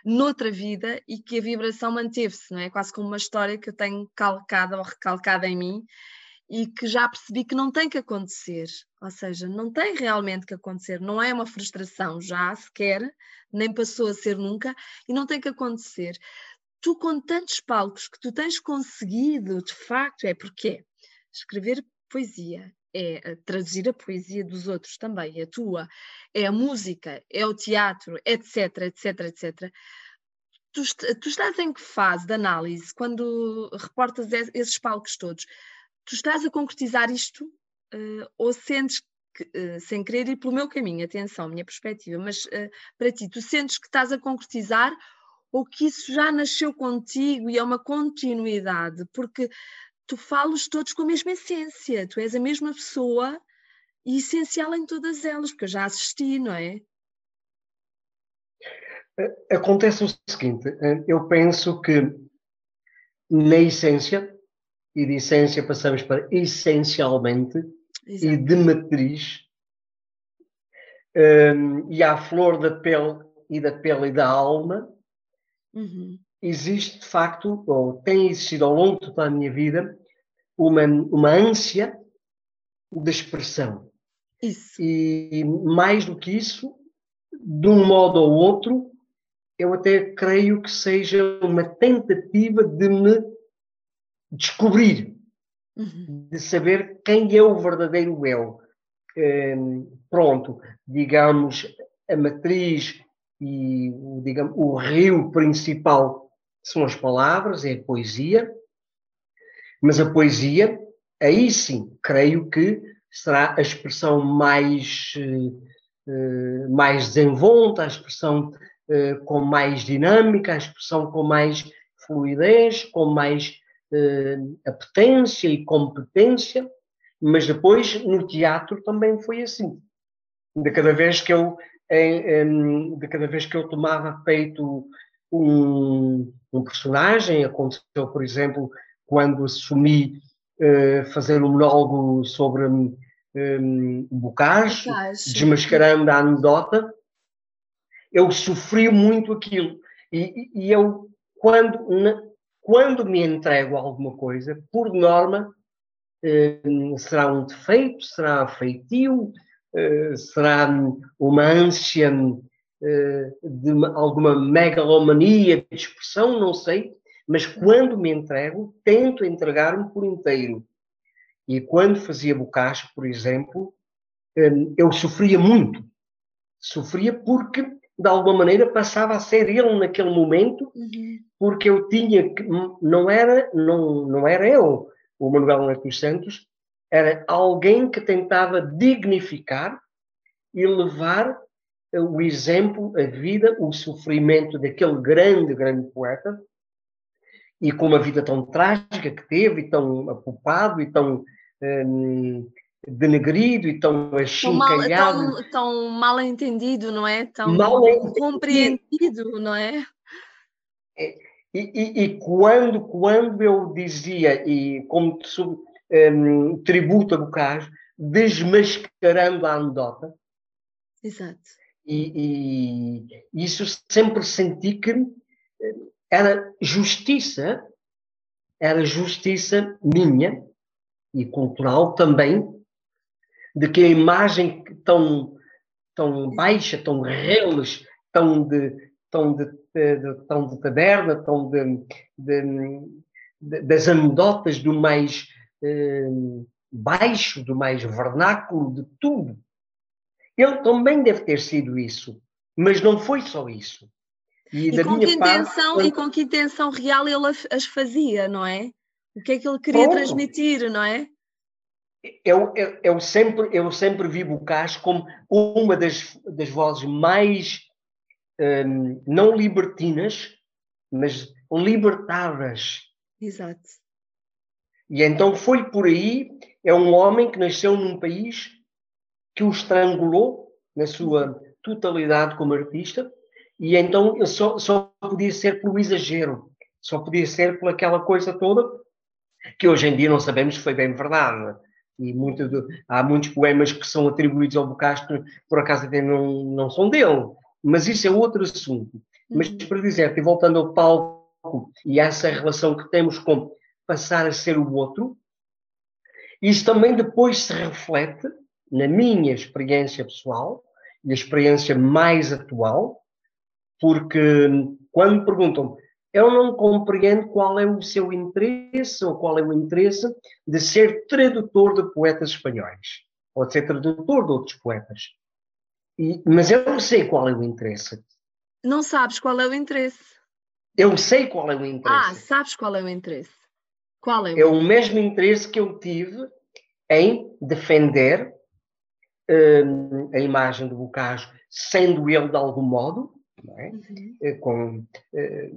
[0.04, 2.68] noutra vida e que a vibração manteve-se, não é?
[2.68, 5.84] Quase como uma história que eu tenho calcada ou recalcada em mim
[6.48, 8.66] e que já percebi que não tem que acontecer,
[9.00, 13.00] ou seja, não tem realmente que acontecer, não é uma frustração já sequer,
[13.52, 14.74] nem passou a ser nunca,
[15.08, 16.18] e não tem que acontecer.
[16.82, 20.84] Tu, com tantos palcos que tu tens conseguido, de facto, é porque
[21.32, 25.88] escrever poesia, é traduzir a poesia dos outros também, é a tua,
[26.32, 29.72] é a música, é o teatro, etc, etc, etc.
[30.72, 30.82] Tu,
[31.20, 35.44] tu estás em que fase de análise quando reportas esses palcos todos?
[36.04, 39.02] tu estás a concretizar isto uh, ou sentes
[39.34, 43.28] que, uh, sem querer ir pelo meu caminho, atenção, minha perspectiva, mas uh, para ti,
[43.28, 44.94] tu sentes que estás a concretizar
[45.50, 49.48] ou que isso já nasceu contigo e é uma continuidade, porque
[50.06, 53.40] tu falas todos com a mesma essência, tu és a mesma pessoa
[54.04, 56.80] e essencial em todas elas, porque eu já assisti, não é?
[59.50, 60.68] Acontece o seguinte,
[61.06, 62.02] eu penso que
[63.30, 64.34] na essência
[64.94, 67.58] e de essência passamos para essencialmente
[68.06, 68.32] Exato.
[68.32, 69.40] e de matriz
[71.16, 74.88] um, e à flor da pele e da pele e da alma
[75.72, 76.18] uhum.
[76.46, 79.98] Existe de facto ou tem existido ao longo de toda a minha vida
[80.56, 81.98] uma, uma ânsia
[82.92, 83.90] de expressão
[84.42, 84.80] isso.
[84.80, 86.74] e mais do que isso
[87.32, 88.94] de um modo ou outro
[89.58, 93.22] eu até creio que seja uma tentativa de me
[94.30, 95.16] descobrir,
[95.76, 96.28] uhum.
[96.30, 98.58] de saber quem é o verdadeiro eu.
[99.16, 101.72] Um, pronto, digamos,
[102.10, 103.00] a matriz
[103.40, 103.92] e
[104.22, 106.23] digamos, o rio principal
[106.64, 108.50] são as palavras, é a poesia,
[109.82, 110.78] mas a poesia,
[111.22, 115.12] aí sim, creio que será a expressão mais,
[116.08, 118.50] uh, mais desenvolta, a expressão
[118.88, 121.70] uh, com mais dinâmica, a expressão com mais
[122.06, 123.60] fluidez, com mais
[123.92, 126.68] uh, apetência e competência,
[127.20, 129.80] mas depois no teatro também foi assim.
[130.56, 131.58] De cada vez que eu,
[131.90, 134.88] em, de cada vez que eu tomava peito
[135.30, 138.70] um, um personagem, aconteceu, por exemplo,
[139.06, 140.20] quando assumi
[140.60, 142.96] uh, fazer um monólogo sobre um,
[143.34, 144.88] um Bocage,
[145.32, 146.92] desmascarando a anedota,
[148.12, 149.76] eu sofri muito aquilo.
[150.12, 151.84] E, e eu, quando,
[152.60, 155.52] quando me entrego a alguma coisa, por norma,
[156.22, 156.60] eh,
[156.96, 159.32] será um defeito, será feitio,
[159.74, 160.68] eh, será
[161.18, 162.10] uma ânsia
[163.42, 166.92] de alguma megalomania de expressão, não sei,
[167.26, 170.64] mas quando me entrego, tento entregar-me por inteiro.
[171.48, 173.74] E quando fazia bocacho, por exemplo,
[174.76, 175.82] eu sofria muito.
[176.60, 182.34] Sofria porque, de alguma maneira, passava a ser ele naquele momento uhum porque eu tinha
[182.34, 182.42] que,
[182.80, 186.48] não era, não, não era eu, o Manuel Neto dos Santos,
[186.90, 189.78] era alguém que tentava dignificar
[190.54, 191.38] e levar
[192.00, 196.40] o exemplo, a vida, o sofrimento daquele grande, grande poeta,
[197.60, 201.24] e com uma vida tão trágica que teve, e tão apupado, e tão
[201.62, 202.50] hum,
[202.86, 205.18] denegrido, e tão achincalhado.
[205.18, 207.26] Tão, tão, tão mal entendido, não é?
[207.26, 207.80] Tão mal
[208.18, 209.84] compreendido, não é?
[210.98, 215.20] é e, e, e, quando, quando eu dizia, e como
[215.90, 220.12] um, tributo a Bocage, desmascarando a anedota.
[221.02, 221.38] Exato.
[221.86, 225.74] E, e, isso sempre senti que eh,
[226.10, 227.62] era justiça,
[228.60, 230.42] era justiça minha
[231.12, 232.48] e cultural também,
[233.54, 235.36] de que a imagem tão,
[235.94, 241.84] tão baixa, tão reles, tão de, tão de de, tão de taberna, tão de,
[242.16, 245.26] de, das anedotas do mais
[245.62, 246.08] eh,
[246.70, 249.36] baixo, do mais vernáculo, de tudo.
[250.36, 252.20] Ele também deve ter sido isso,
[252.56, 253.88] mas não foi só isso.
[254.52, 258.44] E, e com, que intenção, parte, e com que intenção real ele as fazia, não
[258.44, 258.70] é?
[259.14, 261.08] O que é que ele queria transmitir, não é?
[262.24, 267.62] Eu, eu, eu, sempre, eu sempre vi Bocage como uma das, das vozes mais
[268.38, 270.36] um, não libertinas,
[270.92, 272.82] mas libertadas.
[273.20, 273.60] Exato.
[274.90, 276.30] E então foi por aí,
[276.62, 278.50] é um homem que nasceu num país
[279.34, 283.10] que o estrangulou na sua totalidade como artista,
[283.58, 288.84] e então só, só podia ser pelo exagero, só podia ser por aquela coisa toda
[289.58, 291.56] que hoje em dia não sabemos se foi bem verdade.
[291.98, 296.44] E muito de, há muitos poemas que são atribuídos ao Bocastro, por acaso até não,
[296.44, 297.30] não são dele,
[297.62, 299.00] mas isso é outro assunto.
[299.30, 299.58] Mas uhum.
[299.68, 303.52] para dizer, e voltando ao palco e essa relação que temos com
[303.86, 305.16] passar a ser o outro,
[306.42, 308.28] isso também depois se reflete
[308.74, 310.64] na minha experiência pessoal
[311.04, 313.00] e a experiência mais atual,
[313.80, 314.48] porque
[314.90, 315.76] quando me perguntam
[316.12, 320.06] eu não compreendo qual é o seu interesse ou qual é o interesse
[320.46, 323.04] de ser tradutor de poetas espanhóis
[323.34, 325.10] ou de ser tradutor de outros poetas.
[325.98, 328.02] E, mas eu não sei qual é o interesse.
[328.64, 330.14] Não sabes qual é o interesse?
[330.76, 332.10] Eu sei qual é o interesse.
[332.10, 333.34] Ah, sabes qual é o interesse?
[334.00, 336.28] Qual é o É o mesmo interesse que eu tive
[336.90, 338.33] em defender
[340.12, 343.14] a imagem do Bocage, sendo ele de algum modo,
[343.58, 343.70] é?
[343.70, 344.16] Uhum.
[344.22, 345.50] Eh, com, eh,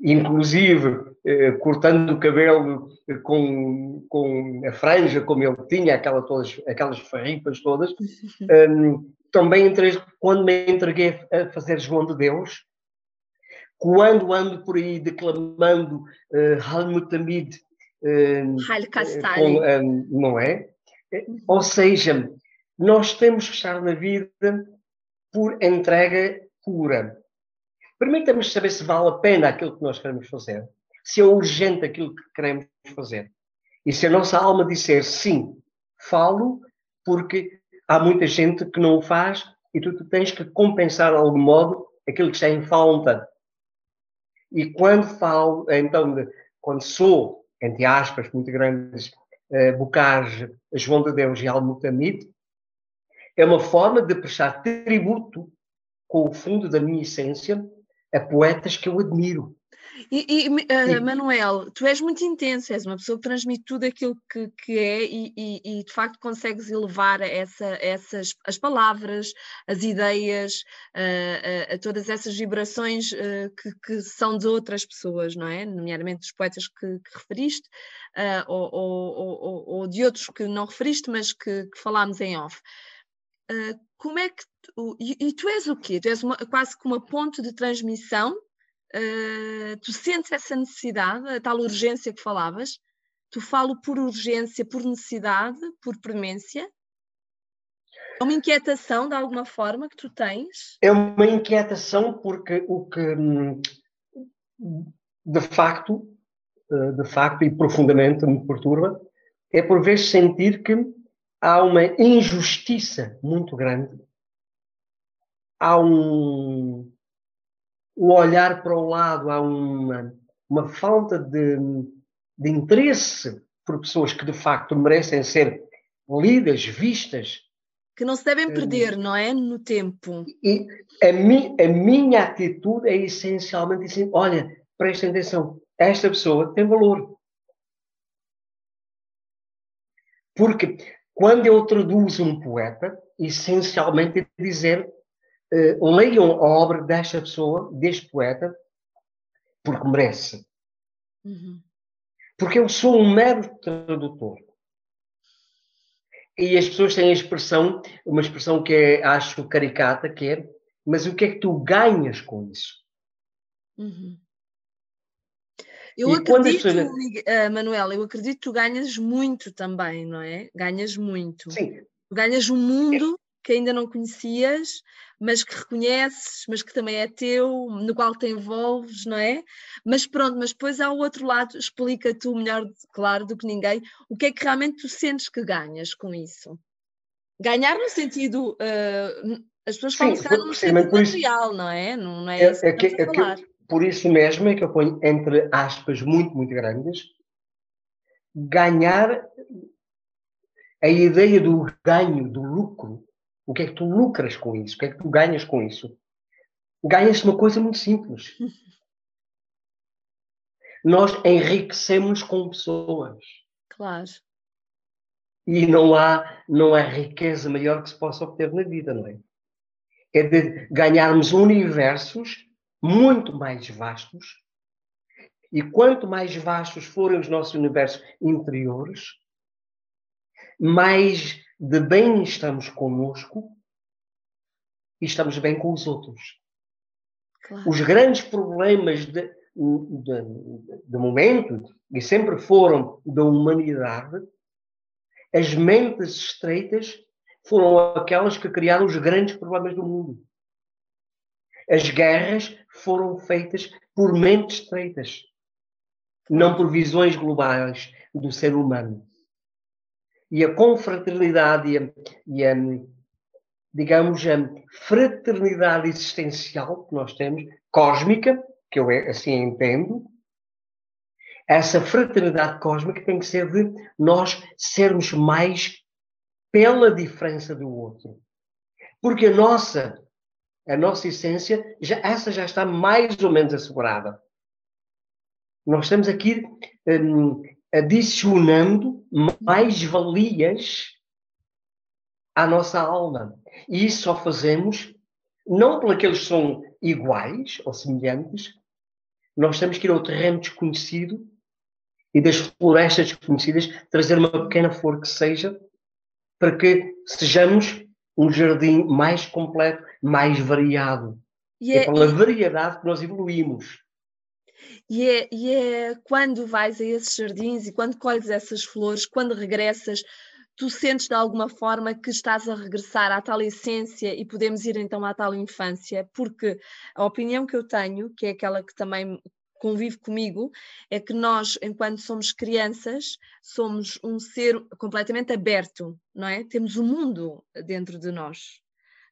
[0.00, 2.88] inclusive eh, cortando o cabelo
[3.22, 7.92] com, com a franja como ele tinha, aquela todas, aquelas farripas todas.
[8.70, 9.72] Um, também
[10.20, 12.64] quando me entreguei a fazer João de Deus,
[13.76, 17.56] quando ando por aí declamando uh, Halmutamid,
[18.02, 18.56] uh,
[19.34, 20.68] com, um, não é?
[21.12, 21.38] Uhum.
[21.46, 22.30] Ou seja,
[22.78, 24.30] nós temos que estar na vida
[25.32, 27.18] por entrega pura.
[27.98, 30.68] Permita-me saber se vale a pena aquilo que nós queremos fazer,
[31.02, 33.32] se é urgente aquilo que queremos fazer.
[33.84, 35.60] E se a nossa alma disser sim,
[35.98, 36.60] falo,
[37.04, 41.38] porque há muita gente que não o faz e tu, tens que compensar de algum
[41.38, 43.26] modo aquilo que está em falta.
[44.52, 46.28] E quando falo, então, de,
[46.60, 49.10] quando sou, entre aspas, muito grandes,
[49.50, 52.28] uh, Bocage, João de Deus e Almutamid,
[53.38, 55.50] é uma forma de prestar tributo
[56.08, 57.64] com o fundo da minha essência
[58.12, 59.54] a poetas que eu admiro.
[60.10, 64.16] E, e uh, Manuel, tu és muito intenso, és uma pessoa que transmite tudo aquilo
[64.30, 69.32] que, que é e, e, e de facto consegues elevar essa, essas as palavras,
[69.66, 70.62] as ideias,
[70.96, 75.64] uh, uh, todas essas vibrações que, que, são de outras pessoas, não é?
[75.64, 77.68] Nomeadamente dos poetas que, que referiste,
[78.46, 82.60] ou, ou, ou, ou, de outros que não referiste, mas que, que falámos em off.
[83.96, 86.00] Como é que tu, e, tu és o quê?
[86.00, 88.36] Tu és uma, quase como uma ponte de transmissão
[88.94, 92.78] Uh, tu sentes essa necessidade, a tal urgência que falavas?
[93.30, 96.66] Tu falo por urgência, por necessidade, por premência?
[98.18, 100.78] É uma inquietação de alguma forma que tu tens?
[100.80, 103.60] É uma inquietação porque o que hum,
[105.24, 106.08] de facto,
[106.72, 108.98] eh, de facto e profundamente me perturba
[109.52, 110.74] é por vezes sentir que
[111.40, 113.98] há uma injustiça muito grande.
[115.60, 116.92] Há um,
[117.96, 120.14] o olhar para o lado, há uma,
[120.48, 121.56] uma falta de,
[122.38, 125.62] de interesse por pessoas que de facto merecem ser
[126.08, 127.42] lidas, vistas.
[127.96, 129.34] Que não se devem perder, não é?
[129.34, 130.24] No tempo.
[130.42, 130.66] E
[131.02, 137.18] a, mi, a minha atitude é essencialmente assim: olha, prestem atenção, esta pessoa tem valor.
[140.36, 140.78] Porque
[141.18, 144.88] quando eu traduzo um poeta, essencialmente é dizer
[145.52, 148.54] uh, leiam a obra desta pessoa, deste poeta,
[149.64, 150.46] porque merece.
[151.24, 151.60] Uhum.
[152.38, 154.38] Porque eu sou um mero tradutor.
[156.38, 160.48] E as pessoas têm a expressão, uma expressão que é, acho caricata, que é,
[160.86, 162.74] mas o que é que tu ganhas com isso?
[163.76, 164.16] Uhum.
[165.98, 166.86] Eu e acredito, pessoas...
[166.86, 170.48] uh, Manuel, eu acredito que tu ganhas muito também, não é?
[170.54, 171.50] Ganhas muito.
[171.50, 171.82] Sim.
[172.08, 174.82] Tu ganhas um mundo que ainda não conhecias,
[175.18, 179.42] mas que reconheces, mas que também é teu, no qual te envolves, não é?
[179.84, 183.82] Mas pronto, mas depois há o outro lado, explica tu melhor, claro, do que ninguém,
[184.08, 186.56] o que é que realmente tu sentes que ganhas com isso?
[187.40, 188.52] Ganhar no sentido.
[188.52, 191.96] Uh, as pessoas falam sim, no sentido material, não é?
[191.96, 194.98] Não, não é, é, é, que, é que, Por isso mesmo é que eu ponho
[195.02, 197.04] entre aspas muito, muito grandes,
[198.34, 199.28] ganhar
[200.82, 203.04] a ideia do ganho, do lucro,
[203.46, 204.76] o que é que tu lucras com isso?
[204.76, 205.96] O que é que tu ganhas com isso?
[206.82, 208.36] Ganhas uma coisa muito simples.
[210.84, 213.18] Nós enriquecemos com pessoas.
[213.68, 214.06] Claro.
[215.46, 219.18] E não há, não há riqueza maior que se possa obter na vida, não é?
[220.14, 222.47] É de ganharmos universos
[222.82, 224.42] muito mais vastos
[225.52, 229.14] E quanto mais vastos forem os nossos universos interiores,
[230.60, 233.56] mais de bem estamos conosco
[235.00, 236.38] e estamos bem com os outros.
[237.44, 237.68] Claro.
[237.68, 240.22] Os grandes problemas de, de,
[240.84, 244.22] de momento, e sempre foram da humanidade,
[245.34, 246.98] as mentes estreitas
[247.46, 250.27] foram aquelas que criaram os grandes problemas do mundo.
[251.70, 255.22] As guerras foram feitas por mentes estreitas,
[256.30, 259.06] não por visões globais do ser humano.
[260.30, 261.90] E a confraternidade e a,
[262.26, 262.54] e a
[263.72, 264.36] digamos, a
[264.72, 270.04] fraternidade existencial que nós temos, cósmica, que eu assim entendo,
[271.48, 275.82] essa fraternidade cósmica tem que ser de nós sermos mais
[276.52, 278.20] pela diferença do outro.
[279.00, 279.98] Porque a nossa,
[280.68, 284.20] a nossa essência, já, essa já está mais ou menos assegurada.
[285.66, 286.42] Nós estamos aqui
[286.86, 287.42] um,
[287.72, 289.06] adicionando
[289.40, 290.94] mais valias
[292.34, 293.38] à nossa alma.
[293.68, 294.94] E isso só fazemos
[295.46, 298.54] não por aqueles que são iguais ou semelhantes,
[299.34, 301.26] nós temos que ir ao terreno desconhecido
[302.12, 305.58] e das florestas desconhecidas trazer uma pequena flor que seja
[306.38, 307.87] para que sejamos
[308.18, 311.16] um jardim mais completo, mais variado.
[311.60, 313.80] E é, é pela variedade que nós evoluímos.
[314.90, 319.34] E é, e é quando vais a esses jardins e quando colhes essas flores, quando
[319.34, 320.02] regressas,
[320.56, 324.76] tu sentes de alguma forma que estás a regressar à tal essência e podemos ir
[324.76, 326.58] então à tal infância, porque
[326.96, 329.22] a opinião que eu tenho, que é aquela que também
[329.58, 330.50] convive comigo,
[330.90, 336.44] é que nós, enquanto somos crianças, somos um ser completamente aberto, não é?
[336.44, 338.60] Temos o um mundo dentro de nós.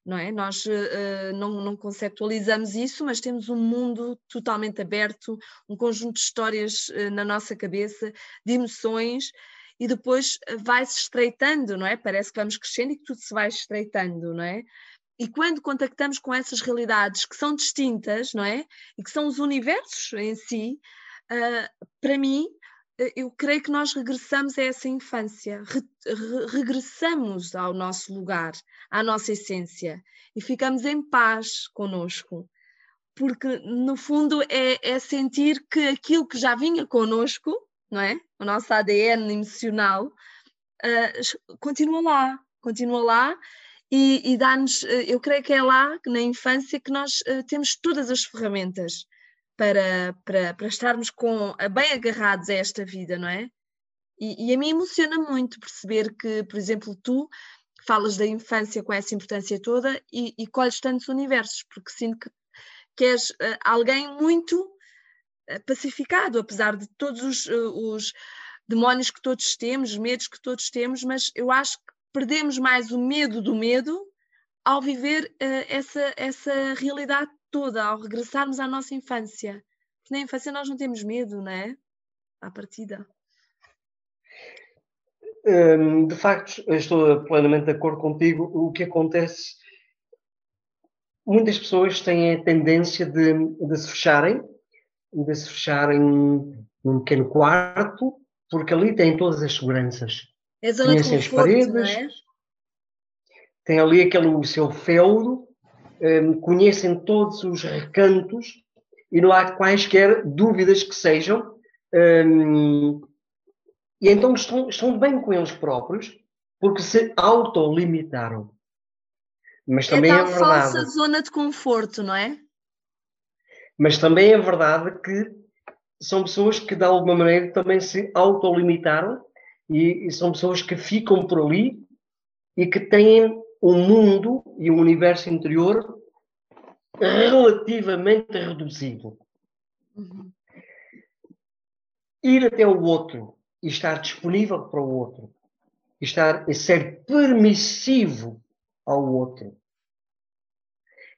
[0.05, 0.31] Não é?
[0.31, 5.37] Nós uh, não, não conceptualizamos isso, mas temos um mundo totalmente aberto,
[5.69, 8.13] um conjunto de histórias uh, na nossa cabeça,
[8.45, 9.33] de emoções,
[9.79, 11.97] e depois vai-se estreitando, não é?
[11.97, 14.63] Parece que vamos crescendo e que tudo se vai estreitando, não é?
[15.19, 18.67] E quando contactamos com essas realidades que são distintas, não é?
[18.99, 20.81] E que são os universos em si,
[21.33, 22.47] uh, para mim,
[22.99, 28.53] eh, eu creio que nós regressamos a essa infância, re, re, regressamos ao nosso lugar,
[28.91, 30.03] à nossa essência
[30.35, 32.49] e ficamos em paz conosco.
[33.15, 37.51] Porque, no fundo, é, é sentir que aquilo que já vinha conosco,
[37.91, 38.21] não é?
[38.39, 40.07] O nosso ADN emocional,
[40.85, 43.39] uh, continua lá, continua lá
[43.91, 47.77] e, e dá-nos, eh, eu creio que é lá, na infância, que nós uh, temos
[47.77, 49.07] todas as ferramentas
[49.57, 53.49] para, para, para estarmos com, bem agarrados a esta vida, não é?
[54.19, 57.29] E, e, a mim emociona muito perceber que, por exemplo, tu
[57.87, 62.31] falas da infância com essa importância toda e, e colhes tantos universos, porque sinto que,
[62.97, 64.73] que és uh, alguém muito
[65.65, 68.13] pacificado, apesar de todos os, uh, os
[68.69, 72.91] demónios que todos temos, os medos que todos temos, mas eu acho que perdemos mais
[72.91, 73.95] o medo do medo
[74.65, 79.63] ao viver uh, essa, essa realidade toda, ao regressarmos à nossa infância.
[79.99, 81.77] Porque na infância nós não temos medo, não é?
[82.41, 83.07] À partida.
[85.45, 88.45] Hum, de facto, estou plenamente de acordo contigo.
[88.45, 89.57] O que acontece,
[91.27, 94.43] muitas pessoas têm a tendência de, de se fecharem,
[95.13, 96.01] de se fecharem
[96.83, 98.19] num pequeno quarto,
[98.51, 100.35] porque ali têm todas as seguranças.
[100.63, 102.09] É zona conhecem de conforto, as paredes, é?
[103.65, 105.47] tem ali aquele o seu feudo,
[106.01, 108.63] um, conhecem todos os recantos
[109.11, 111.55] e não há quaisquer dúvidas que sejam.
[111.93, 113.01] Um,
[114.01, 116.17] e então estão, estão bem com eles próprios
[116.61, 118.51] porque se autolimitaram.
[119.67, 120.73] Mas também é, tal é verdade.
[120.73, 122.39] falsa zona de conforto, não é?
[123.77, 125.35] Mas também é verdade que
[126.01, 129.26] são pessoas que de alguma maneira também se autolimitaram
[129.69, 131.83] e, e são pessoas que ficam por ali
[132.57, 136.01] e que têm um mundo e um universo interior
[136.99, 139.19] relativamente reduzido.
[139.95, 140.31] Uhum.
[142.23, 145.35] Ir até o outro e estar disponível para o outro,
[146.01, 148.43] estar e ser permissivo
[148.85, 149.57] ao outro.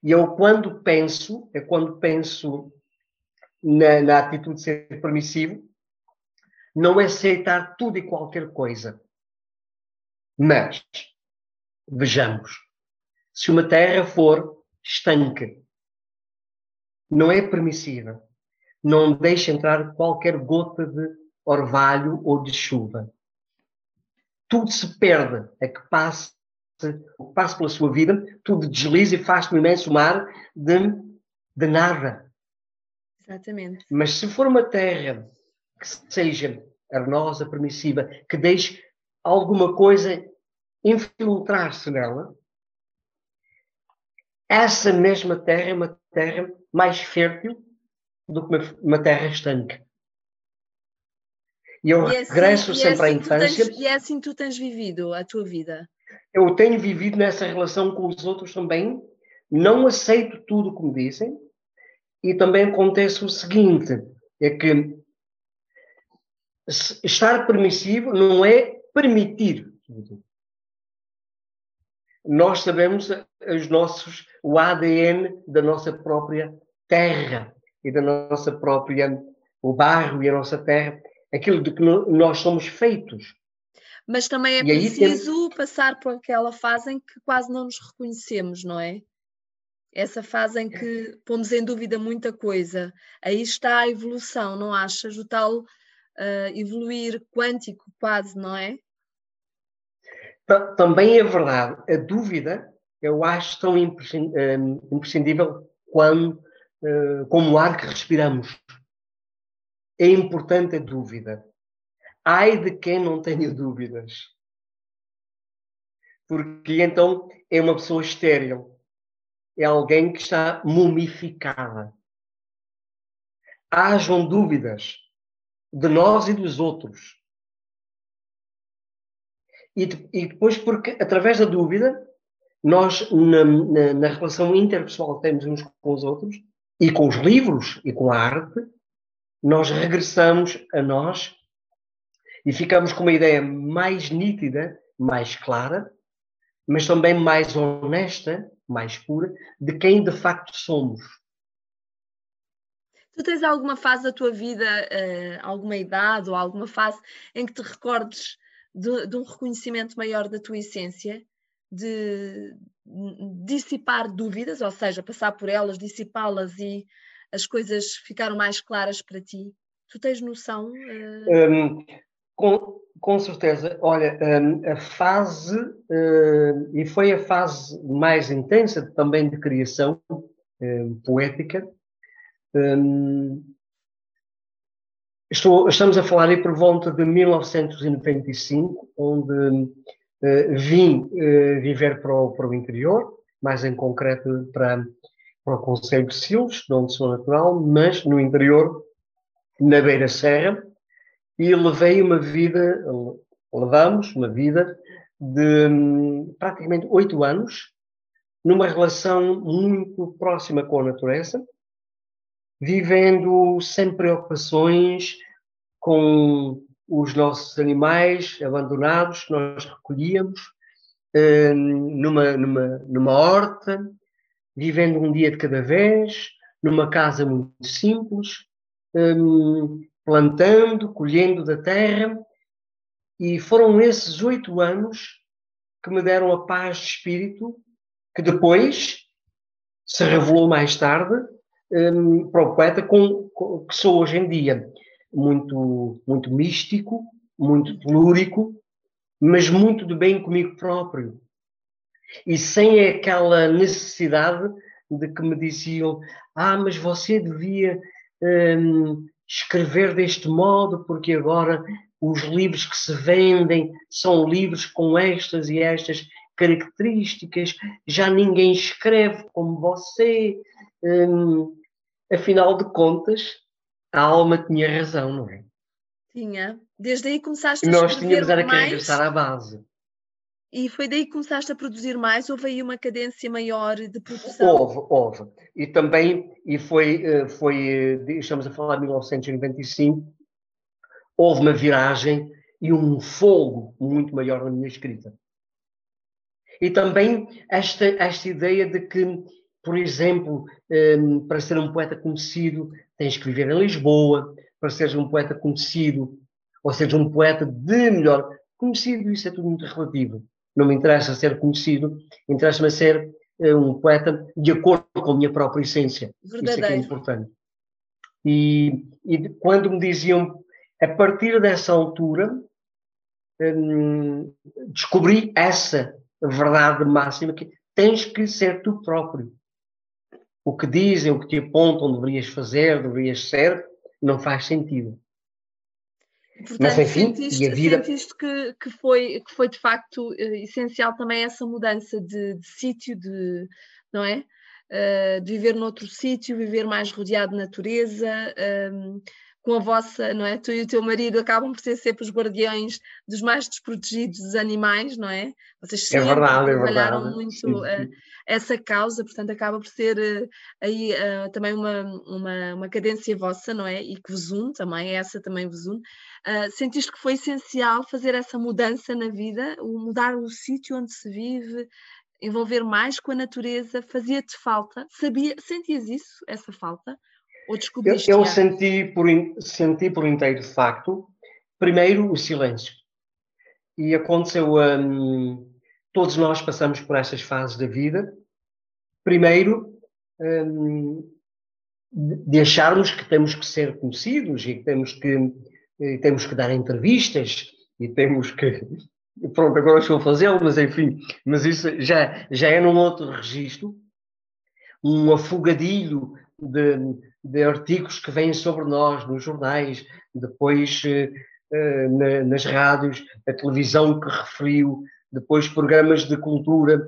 [0.03, 2.72] E eu quando penso, é quando penso
[3.62, 5.68] na, na atitude de ser permissivo,
[6.75, 9.01] não aceitar tudo e qualquer coisa.
[10.39, 10.85] Mas,
[11.91, 12.53] vejamos,
[13.33, 15.62] se uma terra for estanque,
[17.11, 18.23] não é permissiva,
[18.83, 21.09] não deixa entrar qualquer gota de
[21.45, 23.12] orvalho ou de chuva.
[24.49, 26.33] Tudo se perde, é que passa,
[27.35, 30.79] passa pela sua vida, tudo desliza e faz um imenso mar de,
[31.57, 32.33] de nada.
[33.27, 33.85] Exatamente.
[33.91, 35.31] Mas se for uma terra
[35.79, 38.83] que seja arenosa, permissiva, que deixe
[39.22, 40.24] alguma coisa
[40.85, 42.35] infiltrar-se nela,
[44.49, 47.62] essa mesma terra é uma terra mais fértil
[48.26, 49.81] do que uma, terra estanque.
[51.85, 53.66] E eu e é assim, regresso assim, sempre é assim à infância.
[53.66, 55.89] Tens, e é assim que tu tens vivido a tua vida?
[56.33, 59.03] Eu tenho vivido nessa relação com os outros também.
[59.51, 61.39] Não aceito tudo como dizem.
[62.22, 63.93] E também acontece o seguinte:
[64.41, 64.99] é que
[66.69, 69.73] estar permissivo não é permitir.
[72.25, 73.11] Nós sabemos
[73.47, 76.55] os nossos, o ADN da nossa própria
[76.87, 79.19] terra e da nossa própria,
[79.62, 81.01] o barro e a nossa terra,
[81.33, 83.35] aquilo de que nós somos feitos.
[84.07, 85.57] Mas também é e preciso tem...
[85.57, 89.03] passar por aquela fase em que quase não nos reconhecemos, não é?
[89.93, 92.93] Essa fase em que pomos em dúvida muita coisa.
[93.23, 95.16] Aí está a evolução, não achas?
[95.16, 95.64] O tal
[96.19, 98.79] uh, evoluir quântico, quase, não é?
[100.77, 101.83] Também é verdade.
[101.93, 104.55] A dúvida, eu acho tão eh,
[104.91, 106.43] imprescindível quando,
[106.83, 108.59] uh, como o ar que respiramos.
[109.99, 111.45] É importante a dúvida.
[112.25, 114.35] Ai de quem não tenha dúvidas.
[116.27, 118.75] Porque então é uma pessoa estéril.
[119.57, 121.93] É alguém que está mumificada.
[123.71, 124.97] Hajam dúvidas
[125.73, 127.16] de nós e dos outros.
[129.77, 132.07] E, e depois, porque através da dúvida,
[132.62, 136.37] nós, na, na, na relação interpessoal que temos uns com os outros,
[136.81, 138.61] e com os livros e com a arte,
[139.43, 141.35] nós regressamos a nós
[142.47, 145.93] e ficamos com uma ideia mais nítida, mais clara,
[146.66, 151.01] mas também mais honesta, mais pura, de quem de facto somos.
[153.19, 157.01] Tu tens alguma fase da tua vida, uh, alguma idade ou alguma fase
[157.35, 158.39] em que te recordes
[158.73, 161.21] de, de um reconhecimento maior da tua essência?
[161.71, 162.55] De
[163.45, 166.87] dissipar dúvidas, ou seja, passar por elas, dissipá-las e
[167.33, 169.53] as coisas ficaram mais claras para ti?
[169.91, 170.71] Tu tens noção?
[170.71, 171.51] Uh...
[171.51, 171.85] Um,
[172.37, 173.77] com, com certeza.
[173.83, 180.01] Olha, um, a fase, uh, e foi a fase mais intensa também de criação
[180.61, 181.69] um, poética.
[182.55, 183.42] Hum,
[185.30, 192.14] estou, estamos a falar aí por volta de 1995, onde uh, vim uh, viver para
[192.14, 194.84] o, para o interior, mais em concreto para
[195.49, 198.84] para o Conselho de Silves, de onde sou natural, mas no interior,
[199.59, 200.62] na Beira Serra,
[201.38, 202.84] e levei uma vida,
[203.51, 204.78] levamos uma vida
[205.18, 207.72] de hum, praticamente oito anos,
[208.44, 211.42] numa relação muito próxima com a natureza,
[212.61, 215.16] vivendo sem preocupações
[215.78, 220.40] com os nossos animais abandonados, nós recolhíamos,
[221.14, 223.90] hum, numa, numa, numa horta,
[224.56, 226.30] vivendo um dia de cada vez,
[226.62, 228.44] numa casa muito simples,
[228.94, 232.18] um, plantando, colhendo da terra.
[233.20, 235.20] E foram esses oito anos
[235.82, 237.56] que me deram a paz de espírito,
[238.14, 239.04] que depois
[239.86, 241.24] se revelou mais tarde
[241.73, 244.71] um, para o poeta com, com, que sou hoje em dia.
[245.12, 247.03] Muito, muito místico,
[247.39, 248.55] muito telúrico,
[249.21, 251.21] mas muito de bem comigo próprio
[252.27, 254.53] e sem aquela necessidade
[254.91, 256.01] de que me diziam:
[256.35, 257.81] Ah, mas você devia
[258.23, 261.62] hum, escrever deste modo, porque agora
[262.01, 266.07] os livros que se vendem são livros com estas e estas
[266.37, 267.57] características,
[267.87, 270.41] já ninguém escreve como você.
[270.83, 271.55] Hum,
[272.12, 273.36] afinal de contas,
[273.92, 275.44] a alma tinha razão, não é?
[276.12, 276.61] Tinha.
[276.78, 279.64] Desde aí começaste a Nós tínhamos era que regressar à base.
[280.50, 282.30] E foi daí que começaste a produzir mais?
[282.30, 284.48] Houve aí uma cadência maior de produção?
[284.48, 285.32] Houve, houve.
[285.54, 287.68] E também, e foi, eh, foi
[288.09, 290.11] eh, estamos a falar de 1995,
[291.16, 292.32] houve uma viragem
[292.62, 295.12] e um fogo muito maior na minha escrita.
[296.61, 299.04] E também esta, esta ideia de que,
[299.62, 304.94] por exemplo, ehm, para ser um poeta conhecido, tens que viver em Lisboa, para seres
[304.94, 306.18] um poeta conhecido,
[306.62, 310.22] ou seres um poeta de melhor conhecido, isso é tudo muito relativo
[310.59, 311.96] não me interessa ser conhecido,
[312.28, 316.11] interessa-me ser uh, um poeta de acordo com a minha própria essência.
[316.20, 316.50] Verdadeiro.
[316.50, 317.30] Isso é que é importante.
[318.24, 320.42] E, e quando me diziam,
[320.82, 322.36] a partir dessa altura,
[323.40, 324.34] um,
[324.66, 329.32] descobri essa verdade máxima que tens que ser tu próprio.
[330.49, 333.66] O que dizem, o que te apontam, deverias fazer, deverias ser,
[334.01, 334.99] não faz sentido.
[336.38, 337.76] Portanto, Mas enfim, sentiste, e a vida...
[337.76, 342.46] sentiste que, que, foi, que foi de facto eh, essencial também essa mudança de, de
[342.46, 343.46] sítio, de,
[343.92, 344.24] não é?
[344.70, 348.09] Uh, de viver noutro sítio, viver mais rodeado de natureza,
[348.72, 349.03] um, ehm,
[349.42, 350.38] com a vossa, não é?
[350.38, 354.34] Tu e o teu marido acabam por ser sempre os guardiões dos mais desprotegidos dos
[354.34, 355.32] animais, não é?
[355.61, 357.16] Vocês é sempre é verdade, trabalharam é verdade.
[357.16, 357.88] muito uh,
[358.29, 360.29] essa causa, portanto acaba por ser uh,
[360.61, 363.83] aí uh, também uma, uma, uma cadência vossa, não é?
[363.83, 365.81] E que vos une também, essa também vos une.
[366.51, 371.09] sentiste que foi essencial fazer essa mudança na vida, o mudar o sítio onde se
[371.09, 371.66] vive,
[372.20, 374.87] envolver mais com a natureza, fazia-te falta?
[374.91, 376.99] Sabia, sentias isso, essa falta?
[377.49, 378.11] Ou descobriste?
[378.11, 379.07] Eu, eu senti, por,
[379.41, 381.09] senti por inteiro, de facto,
[381.59, 382.74] primeiro o silêncio.
[383.76, 385.51] E aconteceu, um,
[385.93, 388.12] todos nós passamos por estas fases da vida.
[389.09, 389.72] Primeiro,
[390.20, 391.02] um,
[391.90, 395.32] de acharmos que temos que ser conhecidos e que temos que,
[396.02, 397.46] temos que dar entrevistas
[397.80, 398.66] e temos que.
[399.32, 403.74] Pronto, agora estou a fazê-lo, mas enfim, mas isso já, já é num outro registro,
[404.84, 406.76] um afogadilho de,
[407.24, 411.11] de artigos que vêm sobre nós nos jornais, depois eh,
[411.50, 416.86] eh, na, nas rádios, a televisão que referiu, depois programas de cultura,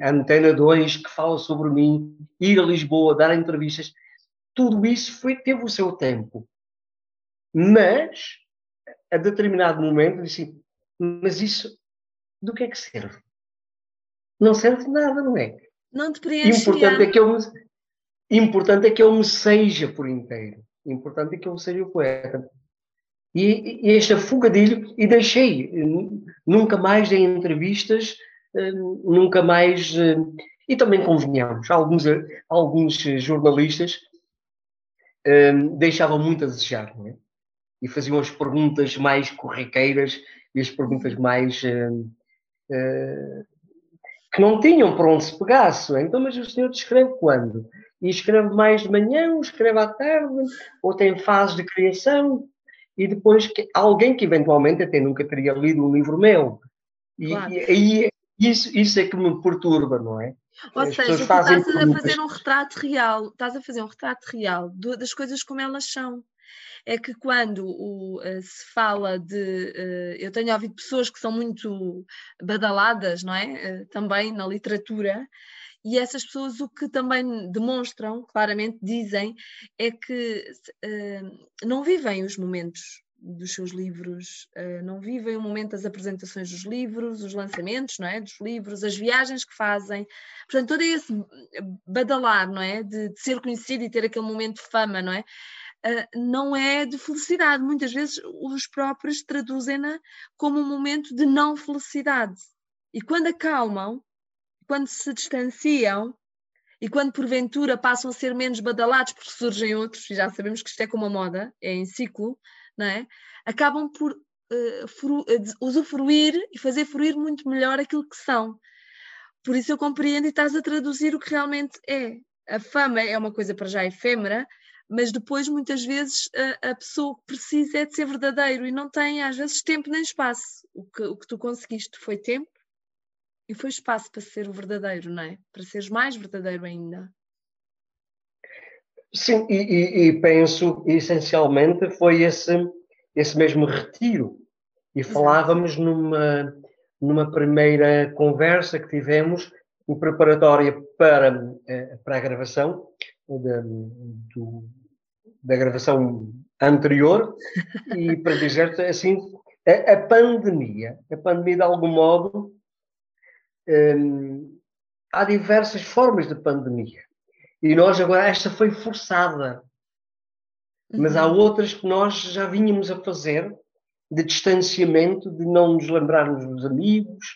[0.00, 3.92] a Antena 2 que fala sobre mim, ir a Lisboa, dar entrevistas,
[4.54, 6.48] tudo isso foi, teve o seu tempo.
[7.54, 8.38] Mas,
[9.10, 10.54] a determinado momento, disse,
[10.98, 11.78] mas isso,
[12.40, 13.18] do que é que serve?
[14.38, 15.56] Não serve de nada, não é?
[15.92, 16.60] Não te preenche.
[16.60, 17.38] Importante é que eu me,
[18.30, 20.62] Importante é que eu me seja por inteiro.
[20.84, 22.48] Importante é que eu seja o poeta.
[23.34, 25.70] E, e este afogadilho, e deixei,
[26.46, 28.16] nunca mais em entrevistas, hum,
[29.04, 29.96] nunca mais.
[29.96, 30.34] Hum,
[30.68, 32.04] e também convenhamos, alguns,
[32.48, 34.00] alguns jornalistas
[35.26, 37.14] um, deixavam muito a desejar, é?
[37.80, 40.20] E faziam as perguntas mais corriqueiras
[40.54, 41.62] e as perguntas mais.
[41.62, 43.46] Uh,
[44.34, 45.94] que não tinham para onde se pegasse.
[45.96, 46.02] É?
[46.02, 47.68] Então, mas o senhor descreve quando?
[48.00, 50.34] e escreve mais de manhã, ou escreve à tarde,
[50.82, 52.48] ou tem fases de criação,
[52.96, 56.60] e depois que, alguém que eventualmente até nunca teria lido um livro meu.
[57.18, 57.52] E, claro.
[57.52, 58.08] e, e
[58.38, 60.34] isso, isso é que me perturba, não é?
[60.74, 64.24] Ou As seja, tu estás a fazer um retrato real, estás a fazer um retrato
[64.32, 66.22] real das coisas como elas são.
[66.84, 69.34] É que quando o, uh, se fala de.
[69.34, 72.06] Uh, eu tenho ouvido pessoas que são muito
[72.40, 73.82] badaladas, não é?
[73.82, 75.26] Uh, também na literatura,
[75.84, 79.34] e essas pessoas o que também demonstram, claramente dizem,
[79.78, 80.44] é que
[81.64, 86.64] não vivem os momentos dos seus livros, uh, não vivem o momento das apresentações dos
[86.64, 90.06] livros, os lançamentos, não é, dos livros, as viagens que fazem.
[90.48, 91.12] Portanto, todo esse
[91.86, 95.24] badalar, não é, de, de ser conhecido e ter aquele momento de fama, não é?
[95.86, 97.62] Uh, não é de felicidade.
[97.62, 99.98] Muitas vezes os próprios traduzem-na
[100.36, 102.34] como um momento de não felicidade.
[102.92, 104.02] E quando acalmam,
[104.66, 106.14] quando se distanciam
[106.80, 110.70] e quando porventura passam a ser menos badalados porque surgem outros, e já sabemos que
[110.70, 112.38] isto é como a moda, é em ciclo,
[112.76, 113.06] não é?
[113.46, 115.24] acabam por uh, fru, uh,
[115.60, 118.58] usufruir e fazer fruir muito melhor aquilo que são.
[119.44, 122.18] Por isso eu compreendo e estás a traduzir o que realmente é.
[122.48, 124.46] A fama é uma coisa para já efêmera,
[124.88, 126.28] mas depois muitas vezes
[126.62, 130.02] a, a, pessoa precisa é de ser verdadeiro e não tem às vezes tempo nem
[130.02, 130.66] espaço.
[130.74, 132.50] O que, o que tu conseguiste foi tempo
[133.48, 135.38] e foi espaço para ser o verdadeiro, não é?
[135.52, 137.12] Para seres mais verdadeiro ainda.
[139.16, 142.56] Sim, e, e, e penso essencialmente foi esse,
[143.14, 144.36] esse mesmo retiro.
[144.94, 146.54] E falávamos numa,
[147.00, 149.52] numa primeira conversa que tivemos
[149.88, 152.88] em preparatória para, eh, para a gravação
[153.28, 153.60] da,
[154.34, 154.64] do,
[155.42, 157.36] da gravação anterior
[157.94, 159.18] e para dizer-te assim
[159.66, 162.56] a, a pandemia, a pandemia de algum modo
[163.68, 164.60] Hum,
[165.12, 167.02] há diversas formas de pandemia.
[167.62, 169.62] E nós agora, esta foi forçada.
[170.92, 171.38] Mas há uhum.
[171.38, 173.54] outras que nós já vínhamos a fazer,
[174.10, 177.26] de distanciamento, de não nos lembrarmos dos amigos,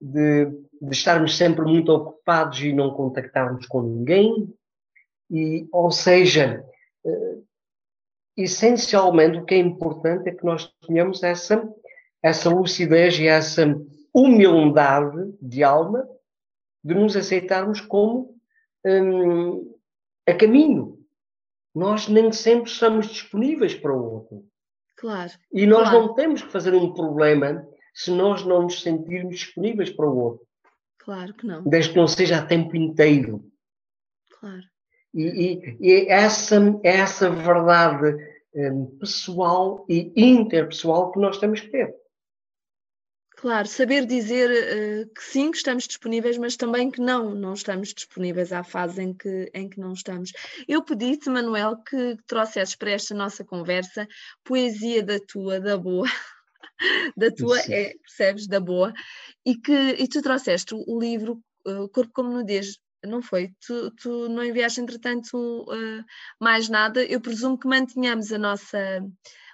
[0.00, 4.52] de, de estarmos sempre muito ocupados e não contactarmos com ninguém.
[5.30, 6.64] E, ou seja,
[7.04, 7.46] uh,
[8.36, 11.66] essencialmente o que é importante é que nós tenhamos essa,
[12.22, 13.64] essa lucidez e essa
[14.12, 16.08] humildade de alma
[16.82, 18.35] de nos aceitarmos como
[18.86, 19.74] hum,
[20.26, 20.98] a caminho.
[21.74, 24.46] Nós nem sempre estamos disponíveis para o outro.
[24.96, 25.32] Claro.
[25.52, 26.06] E nós claro.
[26.06, 30.46] não temos que fazer um problema se nós não nos sentirmos disponíveis para o outro.
[30.98, 31.62] Claro que não.
[31.62, 33.44] Desde que não seja a tempo inteiro.
[34.40, 34.64] Claro.
[35.14, 38.16] E, e, e essa, essa verdade
[38.54, 41.94] um, pessoal e interpessoal que nós temos que ter.
[43.36, 47.92] Claro, saber dizer uh, que sim, que estamos disponíveis, mas também que não, não estamos
[47.92, 50.32] disponíveis à fase em que, em que não estamos.
[50.66, 54.08] Eu pedi-te, Manuel, que trouxesses para esta nossa conversa
[54.42, 56.08] poesia da tua, da boa,
[57.14, 58.94] da tua, é, percebes, da boa,
[59.44, 63.50] e que e tu trouxeste o livro uh, Corpo como Nudez, não foi?
[63.66, 66.04] Tu, tu não enviaste, entretanto, uh,
[66.40, 67.04] mais nada.
[67.04, 69.04] Eu presumo que mantenhamos a nossa,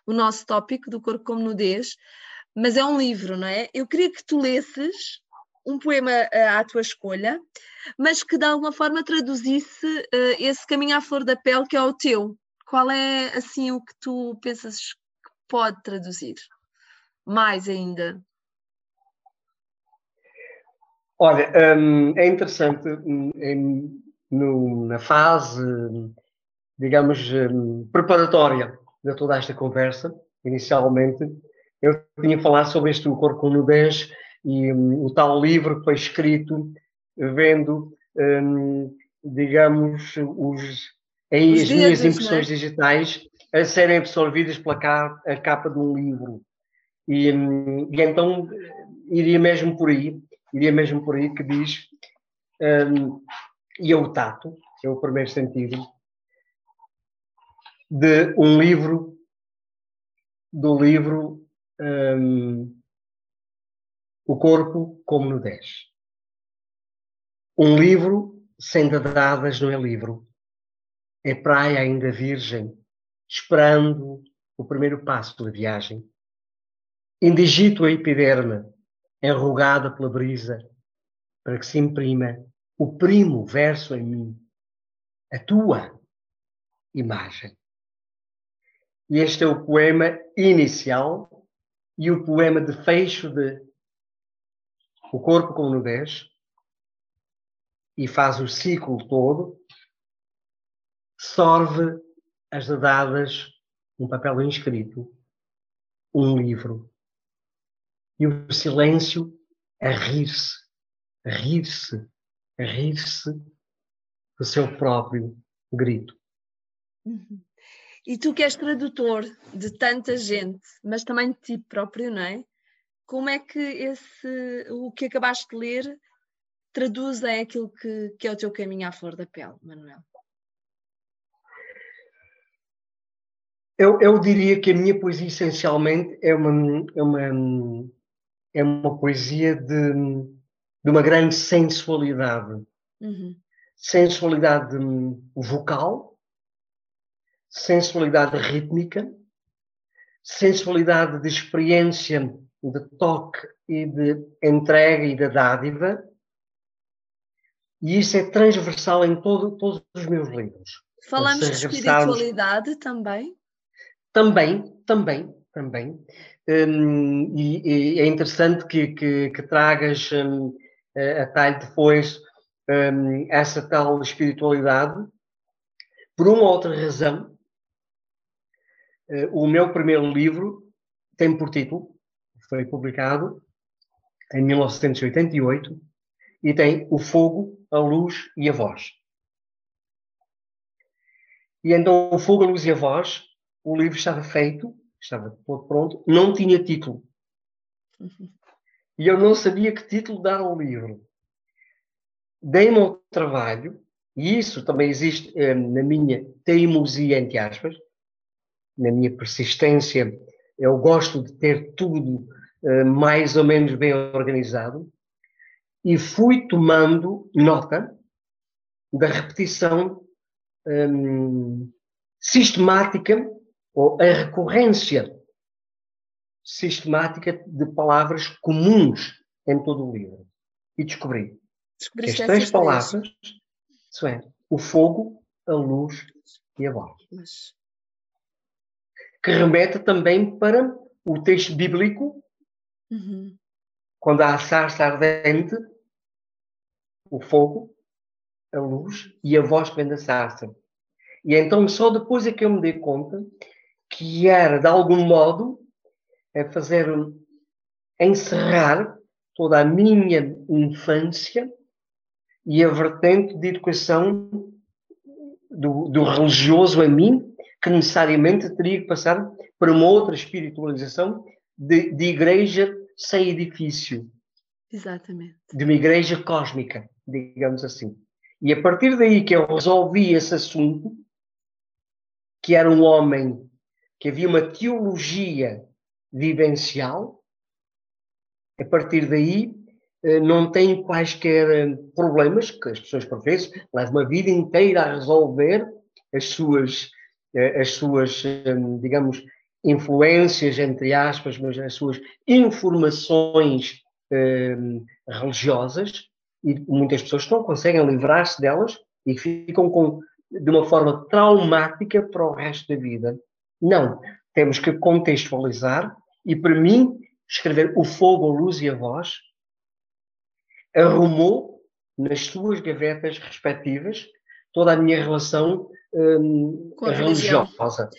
[0.06, 1.96] o nosso tópico do corpo como nudez,
[2.54, 3.68] mas é um livro, não é?
[3.72, 5.20] Eu queria que tu lesses
[5.66, 7.40] um poema uh, à tua escolha,
[7.96, 11.82] mas que de alguma forma traduzisse uh, esse caminho à flor da pele que é
[11.82, 12.36] o teu.
[12.66, 16.34] Qual é, assim, o que tu pensas que pode traduzir?
[17.24, 18.20] Mais ainda.
[21.18, 25.62] Olha, hum, é interessante, hum, em, no, na fase,
[26.76, 30.12] digamos, hum, preparatória de toda esta conversa,
[30.44, 31.24] inicialmente,
[31.82, 34.10] eu tinha falado sobre este O Corpo com Nudez
[34.44, 36.72] e um, o tal livro que foi escrito
[37.16, 40.90] vendo, um, digamos, os,
[41.30, 42.08] em, os as minhas é?
[42.08, 42.54] impressões é?
[42.54, 43.20] digitais
[43.52, 46.40] a serem absorvidas pela capa, a capa de um livro.
[47.06, 48.48] E, e então
[49.10, 50.22] iria mesmo por aí
[50.52, 51.88] iria mesmo por aí que diz,
[52.60, 53.24] um,
[53.80, 55.82] e é o tato, é o primeiro sentido,
[57.90, 59.16] de um livro,
[60.52, 61.41] do livro
[61.82, 62.80] um,
[64.24, 65.90] O Corpo como Nudez.
[67.58, 70.28] Um livro sem dadadas não é livro.
[71.24, 72.76] É praia ainda virgem,
[73.28, 74.22] esperando
[74.56, 76.08] o primeiro passo da viagem.
[77.20, 78.64] Indigito a epiderme,
[79.22, 80.58] enrugada pela brisa,
[81.44, 82.44] para que se imprima
[82.78, 84.48] o primo verso em mim,
[85.32, 86.00] a tua
[86.94, 87.56] imagem.
[89.08, 91.41] E este é o poema inicial
[91.98, 93.60] e o poema de fecho de
[95.12, 96.28] O Corpo com Nudez,
[97.96, 99.60] e faz o ciclo todo,
[101.18, 102.00] sorve
[102.50, 103.48] as dadas
[103.98, 105.14] um papel inscrito,
[106.14, 106.92] um livro
[108.18, 109.36] e o silêncio
[109.80, 110.56] a rir-se,
[111.24, 112.08] a rir-se,
[112.58, 113.32] a rir-se
[114.38, 115.36] do seu próprio
[115.72, 116.16] grito.
[117.04, 117.42] Uhum.
[118.06, 119.24] E tu que és tradutor
[119.54, 122.44] de tanta gente, mas também de ti próprio, não é?
[123.06, 126.00] Como é que esse, o que acabaste de ler
[126.72, 130.00] traduz em aquilo que, que é o teu caminho à flor da pele, Manuel?
[133.78, 137.90] Eu, eu diria que a minha poesia essencialmente é uma, é uma
[138.54, 142.62] é uma poesia de, de uma grande sensualidade.
[143.00, 143.36] Uhum.
[143.76, 144.76] Sensualidade
[145.34, 146.11] vocal,
[147.52, 149.06] sensualidade rítmica,
[150.24, 156.02] sensualidade de experiência de toque e de entrega e de dádiva.
[157.82, 160.82] E isso é transversal em todo, todos os meus livros.
[161.08, 163.36] Falamos de espiritualidade também?
[164.12, 166.06] Também, também, também.
[166.48, 170.56] Um, e, e, é interessante que, que, que tragas um,
[170.96, 172.20] a talho depois
[172.70, 175.06] um, essa tal espiritualidade.
[176.16, 177.32] Por uma outra razão,
[179.32, 180.62] o meu primeiro livro
[181.16, 181.94] tem por título,
[182.48, 183.42] foi publicado
[184.32, 185.80] em 1988,
[186.42, 188.92] e tem O Fogo, a Luz e a Voz.
[191.62, 193.24] E então, O Fogo, a Luz e a Voz,
[193.62, 197.02] o livro estava feito estava todo pronto, não tinha título.
[198.98, 201.04] E eu não sabia que título dar ao livro.
[202.40, 203.82] Dei-me ao trabalho,
[204.16, 207.74] e isso também existe eh, na minha teimosia, entre aspas,
[208.76, 210.12] na minha persistência.
[210.58, 212.26] Eu gosto de ter tudo
[212.64, 214.90] eh, mais ou menos bem organizado,
[215.84, 217.96] e fui tomando nota
[218.92, 220.04] da repetição
[220.66, 221.72] hum,
[222.20, 223.28] sistemática
[223.74, 225.12] ou a recorrência
[226.44, 230.26] sistemática de palavras comuns em todo o livro.
[230.78, 231.40] E descobri
[231.90, 233.12] que as três palavras
[234.04, 236.06] é, o fogo, a luz
[236.58, 236.92] e a voz.
[237.10, 237.54] Mas...
[239.22, 242.22] Que remete também para o texto bíblico,
[242.90, 243.36] uhum.
[244.00, 245.54] quando há a sarça ardente,
[247.10, 247.74] o fogo,
[248.52, 250.54] a luz e a voz que vem da sarça.
[251.24, 253.24] E então só depois é que eu me dei conta
[253.88, 255.60] que era, de algum modo,
[256.34, 256.88] a fazer
[258.00, 258.96] encerrar
[259.34, 261.50] toda a minha infância
[262.44, 264.28] e a vertente de educação
[265.50, 267.31] do, do religioso a mim,
[267.62, 271.24] que necessariamente teria que passar para uma outra espiritualização
[271.56, 274.10] de, de igreja sem edifício.
[274.72, 275.36] Exatamente.
[275.52, 277.96] De uma igreja cósmica, digamos assim.
[278.40, 280.96] E a partir daí que eu resolvi esse assunto,
[282.42, 283.48] que era um homem,
[284.00, 285.64] que havia uma teologia
[286.12, 287.22] vivencial,
[288.58, 289.54] a partir daí
[290.02, 294.82] eh, não tem quaisquer eh, problemas, que as pessoas por vezes levam uma vida inteira
[294.82, 295.64] a resolver
[296.12, 296.90] as suas,
[297.34, 298.22] as suas
[298.80, 299.22] digamos,
[299.64, 303.82] influências, entre aspas, mas as suas informações
[305.08, 306.08] religiosas,
[306.44, 310.00] e muitas pessoas não conseguem livrar-se delas e ficam com,
[310.30, 313.18] de uma forma traumática para o resto da vida.
[313.60, 314.00] Não,
[314.34, 315.96] temos que contextualizar
[316.26, 316.98] e, para mim,
[317.28, 319.14] escrever O Fogo, a Luz e a Voz
[320.74, 321.60] arrumou
[321.96, 324.06] nas suas gavetas respectivas
[324.52, 327.90] toda a minha relação hum, religiosa.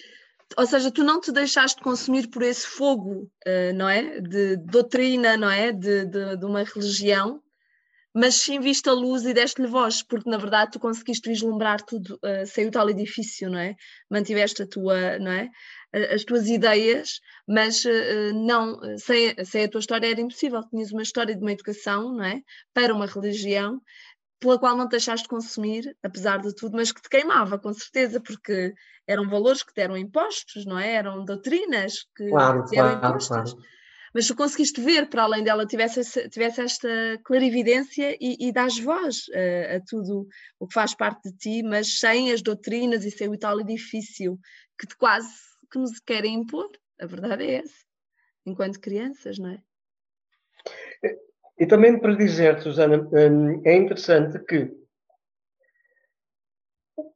[0.57, 4.21] Ou seja, tu não te deixaste consumir por esse fogo, uh, não é?
[4.21, 5.71] De doutrina, não é?
[5.71, 7.41] De, de, de uma religião,
[8.13, 12.19] mas sim viste a luz e deste-lhe voz, porque na verdade tu conseguiste vislumbrar tudo,
[12.23, 13.75] uh, saiu tal edifício, não é?
[14.09, 15.49] Mantiveste a tua, não é?
[16.11, 20.63] as tuas ideias, mas uh, não, sem, sem a tua história era impossível.
[20.67, 22.41] Tinhas uma história de uma educação, não é?
[22.73, 23.79] Para uma religião,
[24.43, 28.19] pela qual não te deixaste consumir, apesar de tudo, mas que te queimava, com certeza,
[28.19, 28.73] porque
[29.07, 30.95] eram valores que te eram impostos, não é?
[30.95, 33.53] Eram doutrinas que claro, te eram claro, impostas.
[33.53, 33.67] Claro.
[34.13, 36.89] Mas tu conseguiste ver, para além dela, tivesse, tivesse esta
[37.23, 40.27] clarividência e, e dás voz a, a tudo
[40.59, 44.37] o que faz parte de ti, mas sem as doutrinas e sem o tal edifício
[44.77, 45.31] que te quase
[45.71, 46.69] que nos querem impor.
[46.99, 47.85] A verdade é essa,
[48.45, 49.63] enquanto crianças, não é?
[51.57, 54.71] E também para dizer, Susana, hum, é interessante que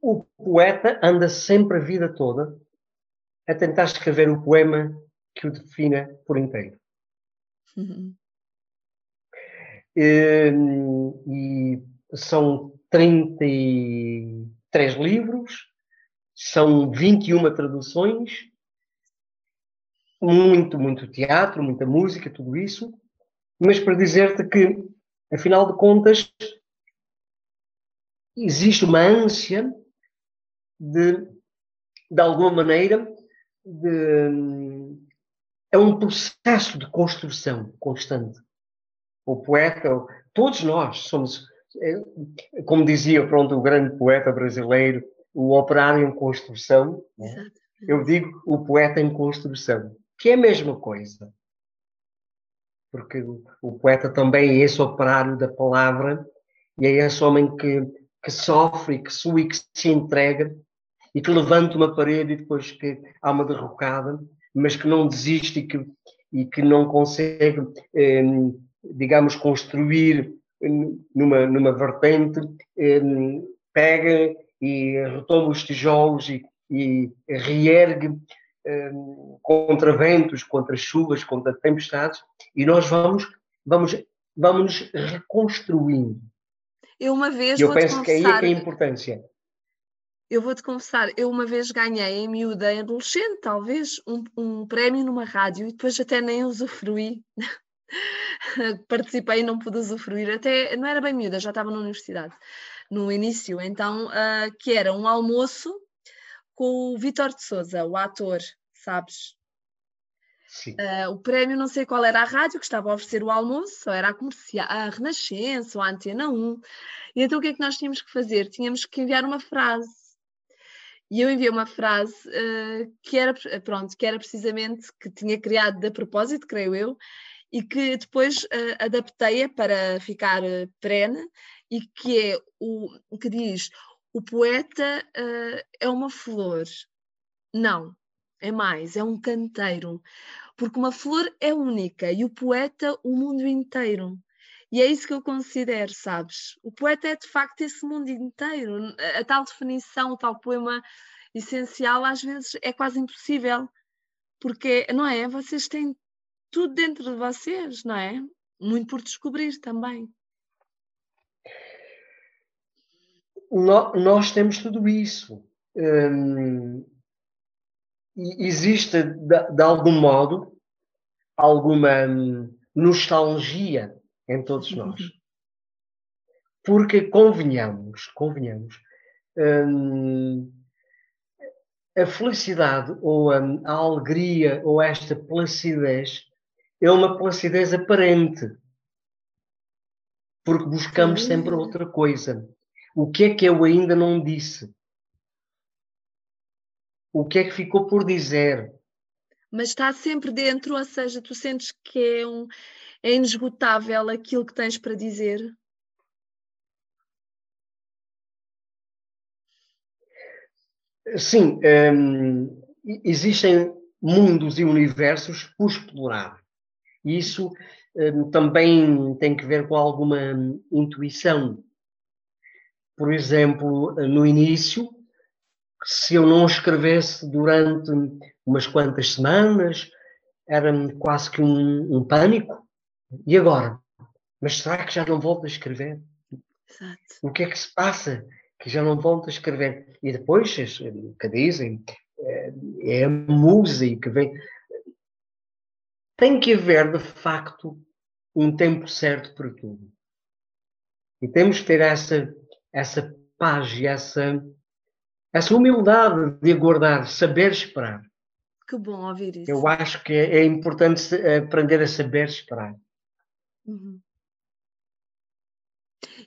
[0.02, 2.58] o poeta anda sempre a vida toda
[3.48, 4.96] a tentar escrever o poema
[5.34, 6.78] que o defina por inteiro.
[7.76, 8.14] Uhum.
[9.96, 11.82] E, hum, e
[12.16, 15.72] são 33 livros,
[16.36, 18.50] são 21 traduções,
[20.22, 22.94] muito, muito teatro, muita música, tudo isso,
[23.60, 24.78] mas para dizer-te que,
[25.34, 26.34] afinal de contas,
[28.36, 29.74] existe uma ânsia
[30.80, 31.28] de,
[32.12, 33.12] de alguma maneira,
[33.66, 34.98] de,
[35.72, 38.40] é um processo de construção constante.
[39.26, 39.90] O poeta,
[40.34, 41.46] todos nós somos,
[41.82, 45.04] é, como dizia pronto, o grande poeta brasileiro,
[45.34, 47.52] o operário em construção, né?
[47.82, 51.32] eu digo o poeta em construção, que é a mesma coisa.
[52.98, 53.24] Porque
[53.62, 56.26] o poeta também é esse operário da palavra
[56.80, 57.86] e é esse homem que,
[58.24, 60.56] que sofre, que sua e que se entrega
[61.14, 64.20] e que levanta uma parede e depois que há uma derrocada,
[64.54, 65.86] mas que não desiste e que,
[66.34, 67.62] e que não consegue,
[67.96, 68.24] eh,
[68.84, 70.34] digamos, construir
[71.16, 72.40] numa, numa vertente,
[72.78, 73.02] eh,
[73.72, 78.16] pega e retoma os tijolos e, e reergue
[78.68, 82.22] um, contra ventos, contra chuvas, contra tempestades,
[82.56, 83.28] e nós vamos,
[83.66, 83.96] vamos,
[84.36, 86.20] vamos reconstruindo.
[87.00, 87.60] Eu uma vez.
[87.60, 89.24] Eu penso que aí é que é a importância.
[90.30, 95.06] Eu vou-te confessar, eu uma vez ganhei em miúda, em adolescente, talvez, um, um prémio
[95.06, 97.24] numa rádio e depois até nem usufruí.
[98.90, 102.36] Participei e não pude usufruir, até não era bem miúda, já estava na universidade
[102.90, 105.74] no início, então, uh, que era um almoço
[106.58, 108.40] com o Vitor de Souza, o ator,
[108.74, 109.38] sabes?
[110.68, 113.88] Uh, o prémio, não sei qual era a rádio que estava a oferecer o almoço,
[113.88, 116.60] ou era a, comercial, a Renascença ou a Antena 1.
[117.16, 118.50] E então o que é que nós tínhamos que fazer?
[118.50, 119.88] Tínhamos que enviar uma frase.
[121.12, 125.80] E eu enviei uma frase uh, que era, pronto, que era precisamente, que tinha criado
[125.80, 126.98] de propósito, creio eu,
[127.52, 131.24] e que depois uh, adaptei-a para ficar uh, perene
[131.70, 133.70] e que é o que diz
[134.18, 136.64] o poeta uh, é uma flor.
[137.54, 137.96] Não,
[138.42, 140.02] é mais, é um canteiro.
[140.56, 144.18] Porque uma flor é única e o poeta o mundo inteiro.
[144.72, 146.58] E é isso que eu considero, sabes?
[146.64, 148.96] O poeta é de facto esse mundo inteiro.
[149.20, 150.82] A tal definição, o tal poema
[151.32, 153.70] essencial, às vezes é quase impossível.
[154.40, 155.28] Porque, não é?
[155.28, 155.96] Vocês têm
[156.50, 158.20] tudo dentro de vocês, não é?
[158.60, 160.12] Muito por descobrir também.
[163.52, 165.44] Nós temos tudo isso.
[165.76, 166.86] Hum,
[168.16, 170.58] existe, de, de, algum modo,
[171.36, 173.96] alguma hum, nostalgia
[174.28, 175.00] em todos nós.
[176.64, 178.82] Porque, convenhamos, convenhamos,
[179.38, 180.52] hum,
[181.98, 186.26] a felicidade ou a, a, alegria ou esta placidez
[186.82, 188.46] é uma placidez aparente.
[190.44, 192.48] Porque buscamos sempre outra coisa.
[193.00, 194.74] O que é que eu ainda não disse?
[197.14, 198.74] O que é que ficou por dizer?
[199.52, 202.48] Mas está sempre dentro, ou seja, tu sentes que é, um,
[203.04, 205.40] é inesgotável aquilo que tens para dizer?
[211.20, 211.60] Sim,
[211.94, 212.64] hum,
[213.06, 213.72] existem
[214.02, 216.44] mundos e universos por explorar.
[217.06, 217.52] Isso
[217.96, 220.18] hum, também tem que ver com alguma
[220.72, 221.64] intuição.
[222.98, 224.90] Por exemplo, no início,
[225.86, 227.92] se eu não escrevesse durante
[228.46, 229.90] umas quantas semanas,
[230.50, 232.68] era quase que um, um pânico.
[233.26, 233.80] E agora?
[234.42, 236.02] Mas será que já não volto a escrever?
[236.70, 237.02] Exato.
[237.22, 238.26] O que é que se passa?
[238.60, 239.98] Que já não volto a escrever.
[240.02, 241.84] E depois, que dizem,
[242.20, 244.34] é, é a música que vem.
[246.18, 247.80] Tem que haver, de facto,
[248.36, 249.92] um tempo certo para tudo.
[251.22, 252.34] E temos que ter essa,
[252.78, 254.44] essa paz e essa
[255.34, 258.02] essa humildade de aguardar, saber esperar.
[258.68, 259.52] Que bom ouvir isso.
[259.52, 262.76] Eu acho que é, é importante aprender a saber esperar.
[263.66, 264.00] Uhum.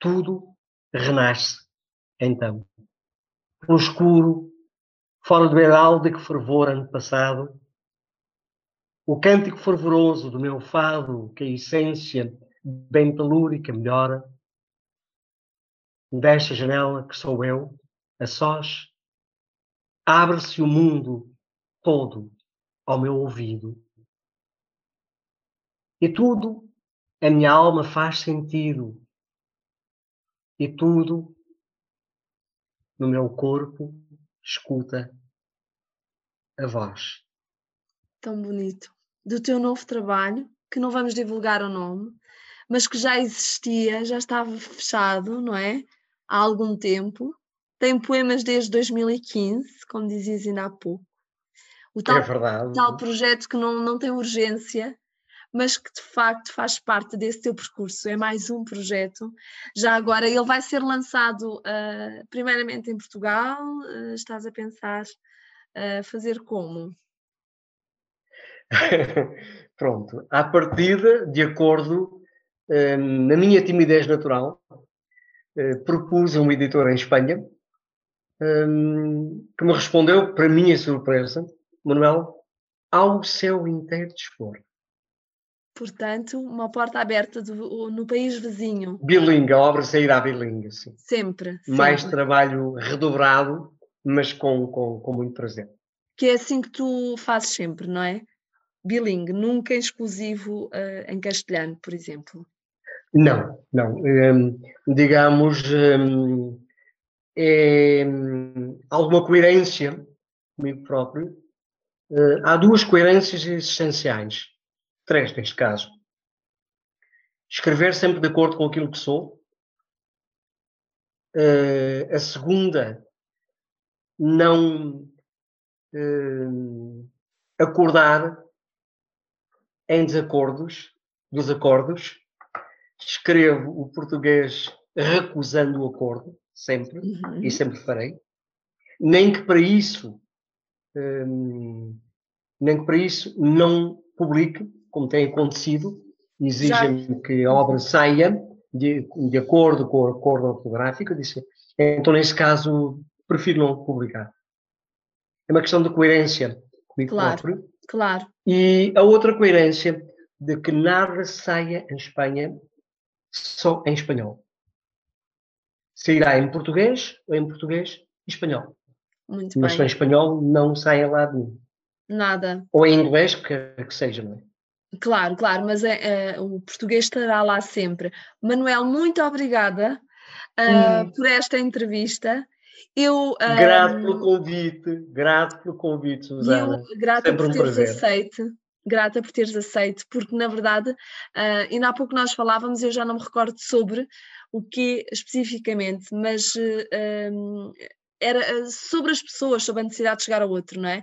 [0.00, 0.56] Tudo
[0.90, 1.58] renasce,
[2.18, 2.66] então.
[3.68, 4.50] No escuro,
[5.22, 7.60] fora do heráldico fervor ano passado,
[9.04, 14.22] o cântico fervoroso do meu fado, que a essência bem telúrica melhora.
[16.10, 17.78] Desta janela que sou eu,
[18.18, 18.92] a sós,
[20.06, 21.34] abre-se o mundo
[21.82, 22.32] todo
[22.86, 23.82] ao meu ouvido.
[26.00, 26.68] E tudo
[27.20, 29.00] a minha alma faz sentido.
[30.58, 31.36] E tudo
[32.98, 33.94] no meu corpo
[34.42, 35.14] escuta
[36.58, 37.24] a voz.
[38.20, 38.92] Tão bonito.
[39.24, 42.18] Do teu novo trabalho, que não vamos divulgar o nome,
[42.68, 45.82] mas que já existia, já estava fechado, não é?
[46.28, 47.34] Há algum tempo.
[47.78, 51.04] Tem poemas desde 2015, como dizias ainda há pouco.
[51.94, 52.74] O tal, é verdade.
[52.74, 54.96] tal projeto que não, não tem urgência,
[55.52, 58.08] mas que de facto faz parte desse teu percurso.
[58.08, 59.32] É mais um projeto.
[59.74, 63.62] Já agora ele vai ser lançado uh, primeiramente em Portugal.
[63.62, 66.94] Uh, estás a pensar uh, fazer como?
[69.76, 72.17] Pronto, à partida, de acordo
[72.68, 74.60] na minha timidez natural,
[75.56, 77.42] eh, propus a um editor em Espanha
[78.38, 81.44] que me respondeu, para minha surpresa,
[81.84, 82.36] Manuel,
[82.90, 84.58] ao céu inteiro dispor.
[85.74, 88.98] Portanto, uma porta aberta do, no país vizinho.
[89.02, 90.92] Bilingue, a obra sairá bilingue, sim.
[90.96, 91.58] Sempre.
[91.68, 92.16] Mais sempre.
[92.16, 93.72] trabalho redobrado,
[94.04, 95.68] mas com, com, com muito prazer.
[96.16, 98.22] Que é assim que tu fazes sempre, não é?
[98.84, 102.44] Bilingue, nunca exclusivo uh, em castelhano, por exemplo.
[103.12, 103.96] Não, não.
[103.96, 106.60] Um, digamos, um,
[107.36, 110.06] é hum, alguma coerência
[110.56, 111.36] comigo próprio.
[112.10, 114.46] Uh, há duas coerências essenciais,
[115.06, 115.90] três neste caso.
[117.48, 119.40] Escrever sempre de acordo com aquilo que sou.
[121.36, 123.06] Uh, a segunda,
[124.18, 125.08] não
[125.94, 127.10] uh,
[127.58, 128.42] acordar
[129.88, 130.92] em desacordos,
[131.30, 132.18] dos acordos,
[133.00, 137.42] escrevo o português recusando o acordo, sempre, uhum.
[137.42, 138.16] e sempre farei.
[139.00, 140.20] Nem que para isso,
[140.96, 141.96] hum,
[142.60, 146.02] nem que para isso não publique, como tem acontecido,
[146.40, 148.42] exigem que a obra saia
[148.72, 151.14] de, de acordo com o acordo ortográfico.
[151.14, 151.44] Disse,
[151.78, 154.32] então, nesse caso, prefiro não publicar.
[155.48, 157.68] É uma questão de coerência comigo claro, próprio.
[157.88, 158.26] Claro.
[158.46, 160.04] E a outra coerência
[160.40, 162.58] de que nada saia em Espanha
[163.30, 164.44] só em espanhol.
[165.94, 168.76] Sairá em português ou em português e espanhol.
[169.28, 169.76] Muito Mas bem.
[169.76, 171.58] só em espanhol não sai a lado nenhum.
[172.08, 172.64] Nada.
[172.72, 174.48] Ou em inglês, que, que seja, não é?
[175.00, 178.10] Claro, claro, mas é, é, o português estará lá sempre.
[178.40, 180.00] Manuel, muito obrigada
[180.58, 182.42] uh, por esta entrevista.
[182.96, 186.82] Eu, uh, grato pelo convite, grato pelo convite, Susana.
[186.90, 188.50] Eu, grata Sempre por um teres aceito
[188.88, 193.04] grata por teres aceito, porque na verdade, uh, ainda há pouco nós falávamos, eu já
[193.04, 194.06] não me recordo sobre
[194.52, 197.72] o que especificamente, mas uh,
[198.20, 201.02] era sobre as pessoas, sobre a necessidade de chegar ao outro, não é?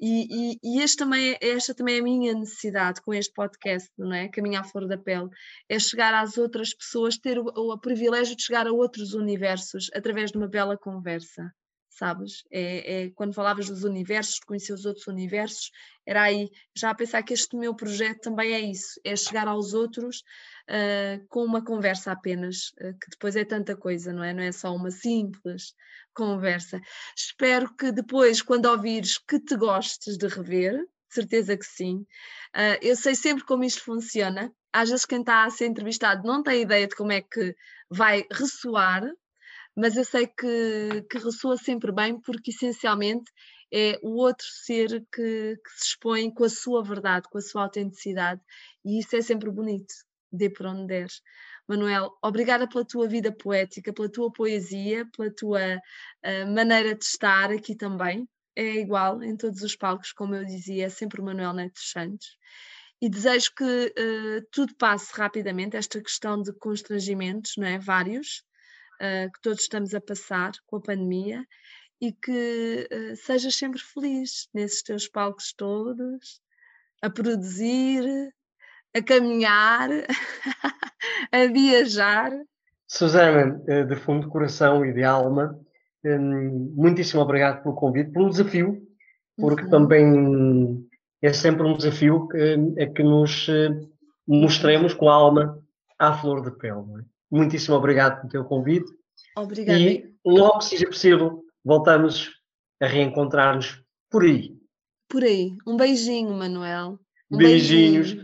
[0.00, 3.88] E, e, e este também, é, esta também é a minha necessidade com este podcast,
[3.96, 4.28] não é?
[4.28, 5.28] Caminho à Flor da Pele,
[5.68, 10.32] é chegar às outras pessoas, ter o, o privilégio de chegar a outros universos através
[10.32, 11.52] de uma bela conversa
[11.96, 12.44] sabes?
[12.50, 15.70] É, é, quando falavas dos universos, conhecer os outros universos,
[16.06, 19.72] era aí já a pensar que este meu projeto também é isso, é chegar aos
[19.72, 20.22] outros
[20.68, 24.32] uh, com uma conversa apenas, uh, que depois é tanta coisa, não é?
[24.32, 25.74] Não é só uma simples
[26.14, 26.80] conversa.
[27.16, 31.98] Espero que depois, quando ouvires, que te gostes de rever, certeza que sim.
[32.56, 34.52] Uh, eu sei sempre como isto funciona.
[34.72, 37.54] Às vezes quem está a ser entrevistado não tem ideia de como é que
[37.90, 39.04] vai ressoar,
[39.76, 43.30] mas eu sei que, que ressoa sempre bem, porque essencialmente
[43.72, 47.62] é o outro ser que, que, se expõe com a sua verdade, com a sua
[47.62, 48.40] autenticidade,
[48.84, 49.94] e isso é sempre bonito,
[50.30, 51.22] dê por onde deres.
[51.66, 57.50] Manuel, obrigada pela tua vida poética, pela tua poesia, pela tua uh, maneira de estar
[57.50, 58.28] aqui também.
[58.54, 62.36] É igual em todos os palcos, como eu dizia, é sempre o Manuel Neto Santos.
[63.00, 67.78] E desejo que uh, tudo passe rapidamente, esta questão de constrangimentos, não é?
[67.78, 68.44] Vários,
[69.02, 71.44] uh, que todos estamos a passar com a pandemia
[72.00, 76.40] e que uh, sejas sempre feliz nesses teus palcos todos,
[77.02, 78.04] a produzir,
[78.94, 79.90] a caminhar,
[81.32, 82.30] a viajar.
[82.86, 85.58] Susana, eh, de fundo de coração e de alma,
[86.04, 88.86] hum, muitíssimo obrigado pelo convite, pelo desafio,
[89.36, 89.70] porque uhum.
[89.70, 90.88] também
[91.22, 93.48] é sempre um desafio que, é que nos
[94.26, 95.58] mostremos com a alma
[95.98, 97.04] à flor de pele.
[97.32, 98.92] Muitíssimo obrigado pelo teu convite.
[99.34, 99.80] Obrigada.
[99.80, 102.30] E logo que seja possível, voltamos
[102.78, 104.54] a reencontrar-nos por aí.
[105.08, 105.56] Por aí.
[105.66, 106.98] Um beijinho, Manuel.
[107.30, 108.12] Um Beijinhos.
[108.12, 108.20] Beijinho.